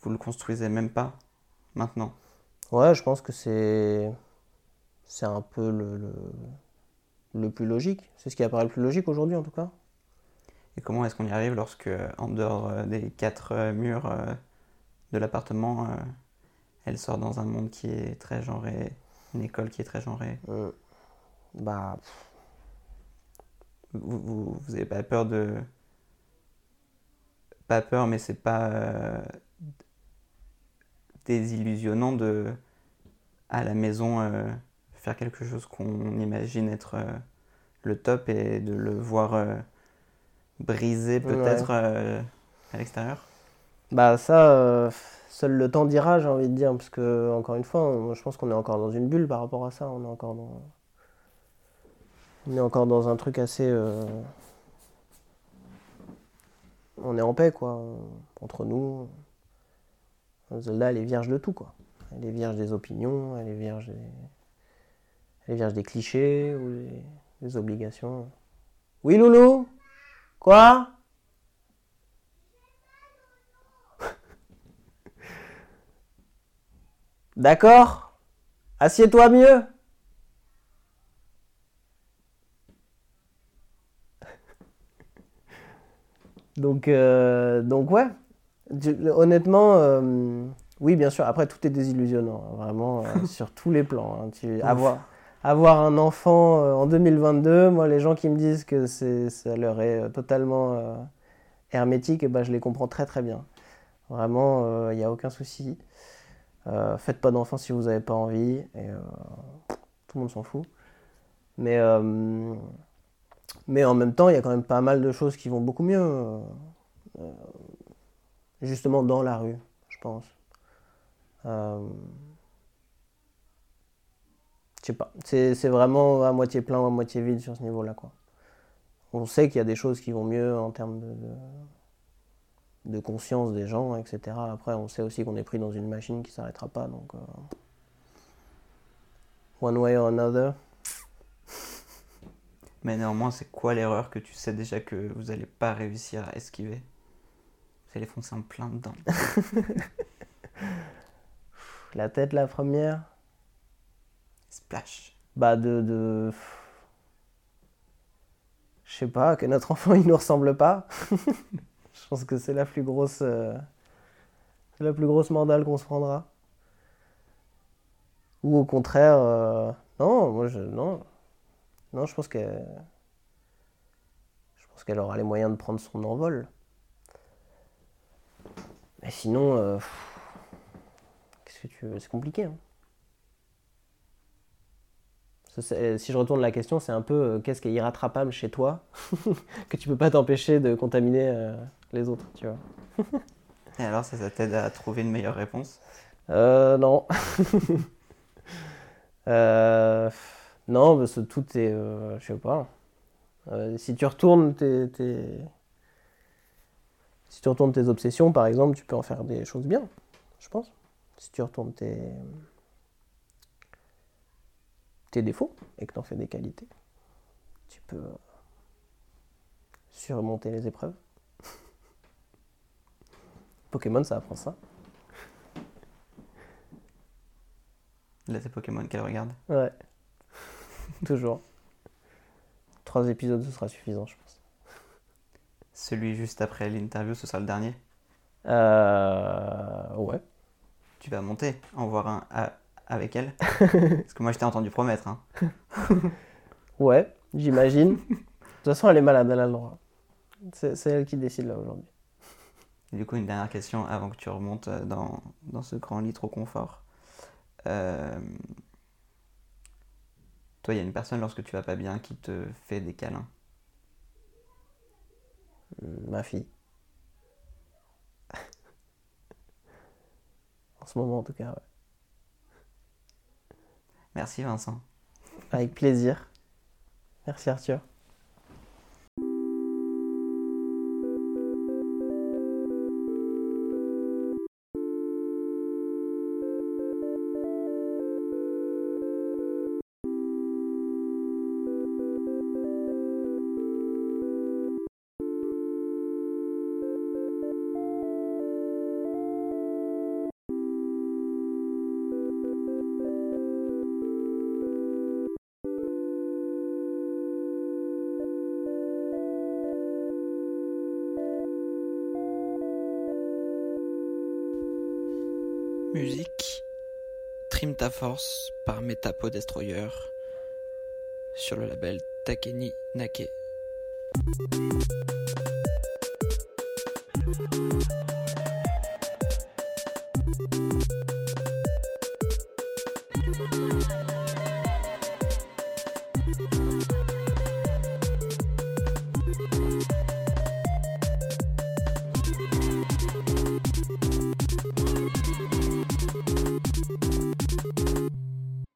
vous 0.00 0.08
le 0.08 0.16
construisez 0.16 0.70
même 0.70 0.88
pas 0.88 1.12
maintenant? 1.74 2.14
Ouais, 2.70 2.94
je 2.94 3.02
pense 3.02 3.20
que 3.20 3.30
c'est 3.30 4.10
c'est 5.04 5.26
un 5.26 5.42
peu 5.42 5.70
le, 5.70 5.98
le, 5.98 6.14
le 7.34 7.50
plus 7.50 7.66
logique. 7.66 8.10
C'est 8.16 8.30
ce 8.30 8.36
qui 8.36 8.42
apparaît 8.42 8.64
le 8.64 8.70
plus 8.70 8.82
logique 8.82 9.06
aujourd'hui 9.06 9.36
en 9.36 9.42
tout 9.42 9.50
cas. 9.50 9.68
Et 10.78 10.80
comment 10.80 11.04
est-ce 11.04 11.14
qu'on 11.14 11.26
y 11.26 11.32
arrive 11.32 11.52
lorsque, 11.52 11.90
en 12.16 12.28
dehors 12.28 12.70
euh, 12.70 12.84
des 12.84 13.10
quatre 13.10 13.52
euh, 13.52 13.74
murs 13.74 14.06
euh, 14.06 14.32
de 15.12 15.18
l'appartement, 15.18 15.88
elle 16.86 16.96
sort 16.96 17.18
dans 17.18 17.38
un 17.38 17.44
monde 17.44 17.68
qui 17.68 17.90
est 17.90 18.18
très 18.18 18.40
genré, 18.40 18.96
une 19.34 19.42
école 19.42 19.68
qui 19.68 19.82
est 19.82 19.84
très 19.84 20.00
genrée? 20.00 20.40
Euh, 20.48 20.72
bah, 21.54 21.96
pff, 22.00 22.32
Vous, 23.94 24.20
vous, 24.20 24.54
vous 24.60 24.74
avez 24.74 24.84
pas 24.84 25.02
peur 25.02 25.24
de. 25.26 25.54
Pas 27.66 27.82
peur, 27.82 28.06
mais 28.06 28.18
c'est 28.18 28.40
pas 28.42 28.68
euh, 28.70 29.20
désillusionnant 31.24 32.12
de, 32.12 32.52
à 33.50 33.64
la 33.64 33.74
maison, 33.74 34.20
euh, 34.20 34.50
faire 34.94 35.16
quelque 35.16 35.44
chose 35.44 35.66
qu'on 35.66 36.20
imagine 36.20 36.68
être 36.68 36.94
euh, 36.96 37.12
le 37.84 37.98
top 38.00 38.28
et 38.30 38.60
de 38.60 38.74
le 38.74 38.92
voir 38.98 39.34
briser 40.60 41.20
peut-être 41.20 41.70
à 41.70 42.78
l'extérieur? 42.78 43.26
bah 43.90 44.16
ça, 44.18 44.88
seul 45.28 45.52
le 45.52 45.70
temps 45.70 45.84
dira, 45.84 46.18
j'ai 46.20 46.28
envie 46.28 46.48
de 46.48 46.54
dire, 46.54 46.72
parce 46.76 46.90
que 46.90 47.30
encore 47.32 47.54
une 47.56 47.64
fois, 47.64 47.82
on- 47.82 48.14
je 48.14 48.22
pense 48.22 48.36
qu'on 48.36 48.50
est 48.50 48.54
encore 48.54 48.78
dans 48.78 48.90
une 48.90 49.08
bulle 49.08 49.28
par 49.28 49.40
rapport 49.40 49.66
à 49.66 49.70
ça. 49.70 49.88
On 49.90 50.02
est 50.04 50.06
encore 50.06 50.34
dans, 50.34 50.62
on 52.46 52.56
est 52.56 52.60
encore 52.60 52.86
dans 52.86 53.08
un 53.08 53.16
truc 53.16 53.38
assez, 53.38 53.66
euh, 53.66 54.02
on 56.98 57.16
est 57.18 57.22
en 57.22 57.34
paix 57.34 57.52
quoi, 57.52 57.82
entre 58.40 58.64
nous. 58.64 59.08
Zelda, 60.58 60.90
elle 60.90 60.98
est 60.98 61.04
vierge 61.04 61.28
de 61.28 61.38
tout 61.38 61.52
quoi. 61.52 61.74
Elle 62.14 62.26
est 62.26 62.30
vierge 62.30 62.56
des 62.56 62.72
opinions, 62.72 63.38
elle 63.38 63.48
est 63.48 63.54
vierge 63.54 63.86
des, 63.86 63.94
elle 65.46 65.54
est 65.54 65.56
vierge 65.56 65.72
des 65.72 65.82
clichés 65.82 66.54
ou 66.54 66.70
des, 66.70 67.02
des 67.40 67.56
obligations. 67.56 68.30
Oui, 69.02 69.16
Loulou? 69.16 69.66
Quoi? 70.38 70.90
D'accord? 77.36 78.18
Assieds-toi 78.78 79.28
mieux 79.30 79.64
Donc, 86.56 86.88
euh, 86.88 87.62
donc 87.62 87.90
ouais. 87.90 88.06
Honnêtement, 89.14 89.74
euh, 89.76 90.46
oui, 90.80 90.96
bien 90.96 91.10
sûr. 91.10 91.24
Après, 91.26 91.46
tout 91.46 91.66
est 91.66 91.70
désillusionnant, 91.70 92.44
hein, 92.52 92.56
vraiment, 92.56 93.02
euh, 93.04 93.26
sur 93.26 93.50
tous 93.50 93.70
les 93.70 93.84
plans. 93.84 94.18
hein. 94.22 94.30
Tu, 94.32 94.60
avoir, 94.62 95.08
avoir 95.42 95.80
un 95.80 95.98
enfant 95.98 96.80
en 96.80 96.86
2022, 96.86 97.70
moi, 97.70 97.88
les 97.88 98.00
gens 98.00 98.14
qui 98.14 98.28
me 98.28 98.36
disent 98.36 98.64
que 98.64 98.86
ça 98.86 99.56
leur 99.56 99.80
est 99.80 100.10
totalement 100.10 101.08
hermétique, 101.72 102.22
eh 102.22 102.28
ben, 102.28 102.42
je 102.42 102.52
les 102.52 102.60
comprends 102.60 102.88
très 102.88 103.06
très 103.06 103.22
bien. 103.22 103.44
Vraiment, 104.08 104.90
il 104.90 104.96
n'y 104.96 105.04
a 105.04 105.10
aucun 105.10 105.30
souci. 105.30 105.78
Faites 106.98 107.20
pas 107.20 107.30
d'enfants 107.30 107.58
si 107.58 107.72
vous 107.72 107.82
n'avez 107.82 108.00
pas 108.00 108.14
envie. 108.14 108.62
Et, 108.74 108.88
tout 110.08 110.18
le 110.18 110.20
monde 110.20 110.30
s'en 110.30 110.42
fout. 110.42 110.64
Mais, 111.58 111.78
mais 113.68 113.84
en 113.84 113.94
même 113.94 114.14
temps, 114.14 114.28
il 114.28 114.34
y 114.34 114.38
a 114.38 114.42
quand 114.42 114.50
même 114.50 114.64
pas 114.64 114.80
mal 114.80 115.02
de 115.02 115.12
choses 115.12 115.36
qui 115.36 115.48
vont 115.48 115.60
beaucoup 115.60 115.82
mieux. 115.82 116.00
euh, 116.00 116.38
euh, 117.20 117.32
justement 118.62 119.02
dans 119.02 119.22
la 119.22 119.38
rue, 119.38 119.58
je 119.88 119.98
pense. 120.00 120.24
Euh, 121.46 121.86
je 124.80 124.86
sais 124.86 124.92
pas. 124.94 125.12
C'est 125.24 125.68
vraiment 125.68 126.22
à 126.24 126.32
moitié 126.32 126.62
plein 126.62 126.80
ou 126.80 126.86
à 126.86 126.90
moitié 126.90 127.22
vide 127.22 127.40
sur 127.40 127.56
ce 127.56 127.62
niveau-là. 127.62 127.94
quoi. 127.94 128.12
On 129.12 129.26
sait 129.26 129.48
qu'il 129.48 129.58
y 129.58 129.60
a 129.60 129.64
des 129.64 129.76
choses 129.76 130.00
qui 130.00 130.12
vont 130.12 130.24
mieux 130.24 130.56
en 130.58 130.70
termes 130.70 131.00
de, 131.00 131.14
de, 132.86 133.00
conscience 133.00 133.52
des 133.52 133.66
gens, 133.66 133.96
etc. 133.96 134.36
Après, 134.52 134.74
on 134.74 134.88
sait 134.88 135.02
aussi 135.02 135.24
qu'on 135.24 135.36
est 135.36 135.42
pris 135.44 135.58
dans 135.58 135.72
une 135.72 135.88
machine 135.88 136.22
qui 136.22 136.32
s'arrêtera 136.32 136.68
pas. 136.68 136.86
Donc, 136.88 137.12
one 139.60 139.76
way 139.76 139.96
or 139.96 140.08
another. 140.08 140.54
Mais 142.84 142.96
néanmoins, 142.96 143.30
c'est 143.30 143.50
quoi 143.50 143.74
l'erreur 143.74 144.10
que 144.10 144.18
tu 144.18 144.32
sais 144.34 144.52
déjà 144.52 144.80
que 144.80 145.12
vous 145.16 145.24
n'allez 145.24 145.46
pas 145.46 145.72
réussir 145.74 146.28
à 146.28 146.36
esquiver? 146.36 146.82
Vous 147.92 147.98
allez 147.98 148.06
foncer 148.06 148.34
en 148.34 148.42
plein 148.42 148.68
dedans. 148.68 148.94
La 151.94 152.10
tête, 152.10 152.34
la 152.34 152.46
première? 152.46 153.00
Splash. 154.50 155.16
Bah, 155.36 155.56
de. 155.56 155.80
de... 155.82 156.30
Je 158.84 158.94
sais 158.96 159.08
pas, 159.08 159.36
que 159.36 159.46
notre 159.46 159.70
enfant 159.72 159.94
il 159.94 160.06
nous 160.06 160.16
ressemble 160.16 160.56
pas. 160.56 160.86
Je 161.94 162.08
pense 162.08 162.24
que 162.24 162.38
c'est 162.38 162.54
la 162.54 162.64
plus 162.66 162.82
grosse. 162.82 163.20
euh, 163.22 163.54
C'est 164.76 164.84
la 164.84 164.92
plus 164.92 165.06
grosse 165.06 165.30
mandale 165.30 165.64
qu'on 165.64 165.78
se 165.78 165.84
prendra. 165.84 166.26
Ou 168.42 168.58
au 168.58 168.64
contraire. 168.64 169.16
euh, 169.18 169.72
Non, 170.00 170.30
moi 170.32 170.48
je. 170.48 170.58
Non. 170.60 171.00
Non, 171.92 172.06
je 172.06 172.14
pense 172.14 172.28
qu'elle. 172.28 172.66
Je 174.56 174.66
pense 174.66 174.82
qu'elle 174.82 174.98
aura 174.98 175.18
les 175.18 175.24
moyens 175.24 175.50
de 175.50 175.56
prendre 175.56 175.78
son 175.78 176.02
envol. 176.04 176.48
Mais 179.02 179.10
sinon. 179.10 179.56
euh, 179.56 179.78
Qu'est-ce 181.44 181.60
que 181.62 181.66
tu 181.68 181.86
veux? 181.86 181.98
C'est 182.00 182.08
compliqué. 182.08 182.44
hein. 182.44 182.56
C'est- 185.58 185.98
Si 185.98 186.12
je 186.12 186.16
retourne 186.18 186.40
la 186.40 186.50
question, 186.50 186.80
c'est 186.80 186.92
un 186.92 187.02
peu 187.02 187.14
euh, 187.14 187.38
qu'est-ce 187.38 187.60
qui 187.60 187.68
est 187.68 187.72
irrattrapable 187.72 188.30
chez 188.32 188.48
toi 188.50 188.84
que 189.68 189.76
tu 189.76 189.88
peux 189.88 189.96
pas 189.96 190.10
t'empêcher 190.10 190.60
de 190.60 190.74
contaminer 190.74 191.28
euh, 191.28 191.54
les 191.92 192.08
autres, 192.08 192.24
tu 192.34 192.46
vois? 192.46 192.56
Et 193.78 193.84
alors, 193.84 194.04
ça, 194.04 194.16
ça 194.16 194.30
t'aide 194.30 194.54
à 194.54 194.70
trouver 194.70 195.02
une 195.02 195.10
meilleure 195.10 195.34
réponse? 195.34 195.80
Euh, 196.30 196.78
non. 196.78 197.06
Euh, 199.28 200.10
non, 200.72 200.96
parce 200.98 201.14
que 201.14 201.20
tout 201.20 201.44
est. 201.58 201.72
euh, 201.72 202.18
je 202.20 202.26
sais 202.26 202.34
pas. 202.38 202.68
Euh, 203.52 203.78
si 203.78 203.96
tu 203.96 204.06
retournes 204.06 204.54
tes, 204.54 204.90
tes- 204.90 205.40
Si 207.28 207.40
tu 207.40 207.48
retournes 207.48 207.72
tes 207.72 207.88
obsessions, 207.88 208.32
par 208.32 208.46
exemple, 208.46 208.76
tu 208.76 208.84
peux 208.84 208.96
en 208.96 209.02
faire 209.02 209.24
des 209.24 209.44
choses 209.44 209.66
bien, 209.66 209.88
je 210.38 210.48
pense. 210.48 210.70
Si 211.18 211.30
tu 211.30 211.42
retournes 211.42 211.72
tes, 211.72 211.98
tes 215.12 215.22
défauts 215.22 215.54
et 215.78 215.86
que 215.86 215.92
tu 215.92 215.98
en 215.98 216.02
fais 216.02 216.16
des 216.16 216.26
qualités, 216.26 216.66
tu 217.68 217.80
peux 217.86 218.02
surmonter 219.92 220.50
les 220.50 220.66
épreuves. 220.66 220.94
Pokémon, 223.70 224.04
ça 224.04 224.16
apprend 224.16 224.36
ça. 224.36 224.54
Là, 228.28 228.40
c'est 228.40 228.48
Pokémon 228.48 228.84
qu'elle 228.86 229.00
regarde. 229.02 229.32
Ouais. 229.48 229.70
Toujours. 231.04 231.40
Trois 232.84 233.08
épisodes, 233.08 233.42
ce 233.42 233.50
sera 233.50 233.66
suffisant, 233.66 234.06
je 234.06 234.14
pense. 234.16 234.40
Celui 235.74 236.16
juste 236.16 236.40
après 236.40 236.70
l'interview, 236.70 237.14
ce 237.14 237.26
sera 237.26 237.38
le 237.38 237.44
dernier? 237.44 237.74
Euh... 238.46 239.94
Ouais. 239.96 240.20
Tu 241.00 241.10
vas 241.10 241.20
monter, 241.20 241.60
en 241.74 241.86
voir 241.88 242.06
un 242.08 242.24
à- 242.30 242.52
avec 242.86 243.14
elle? 243.16 243.34
Parce 243.58 244.14
que 244.14 244.22
moi, 244.22 244.32
je 244.32 244.38
t'ai 244.38 244.44
entendu 244.44 244.70
promettre. 244.70 245.08
Hein. 245.08 245.20
Ouais, 246.78 247.14
j'imagine. 247.34 247.96
De 247.96 247.98
toute 247.98 248.64
façon, 248.64 248.88
elle 248.88 248.98
est 248.98 249.02
malade, 249.02 249.30
elle 249.30 249.40
a 249.40 249.46
le 249.46 249.52
droit. 249.52 249.78
C'est 250.54 250.76
c'est 250.76 250.90
elle 250.92 251.06
qui 251.06 251.16
décide 251.16 251.46
là 251.46 251.56
aujourd'hui. 251.58 251.86
Et 252.92 252.96
du 252.96 253.06
coup, 253.06 253.16
une 253.16 253.26
dernière 253.26 253.48
question 253.48 253.86
avant 253.86 254.10
que 254.10 254.16
tu 254.16 254.28
remontes 254.28 254.68
euh, 254.68 254.84
dans, 254.84 255.22
dans 255.44 255.62
ce 255.62 255.76
grand 255.76 256.00
lit 256.00 256.12
trop 256.12 256.28
confort. 256.28 256.82
Euh, 257.66 258.18
Toi, 260.62 260.74
il 260.74 260.78
y 260.78 260.80
a 260.80 260.82
une 260.82 260.92
personne 260.92 261.20
lorsque 261.20 261.44
tu 261.44 261.52
vas 261.52 261.62
pas 261.62 261.76
bien 261.76 261.98
qui 262.00 262.16
te 262.16 262.46
fait 262.66 262.80
des 262.80 262.94
câlins. 262.94 263.28
Hum, 265.82 266.06
Ma 266.10 266.22
fille. 266.22 266.46
en 270.80 270.86
ce 270.86 270.98
moment, 270.98 271.18
en 271.20 271.22
tout 271.22 271.32
cas, 271.32 271.50
ouais. 271.50 271.62
Merci 274.14 274.42
Vincent. 274.42 274.80
Avec 275.52 275.74
plaisir. 275.74 276.30
Merci 277.26 277.50
Arthur. 277.50 277.80
Musique 315.94 316.64
Trim 317.50 317.74
ta 317.74 317.90
force 317.90 318.52
par 318.64 318.80
Metapo 318.80 319.28
Destroyer 319.28 319.88
sur 321.34 321.56
le 321.56 321.66
label 321.66 322.00
Takeni 322.24 322.74
Nake. 322.94 323.30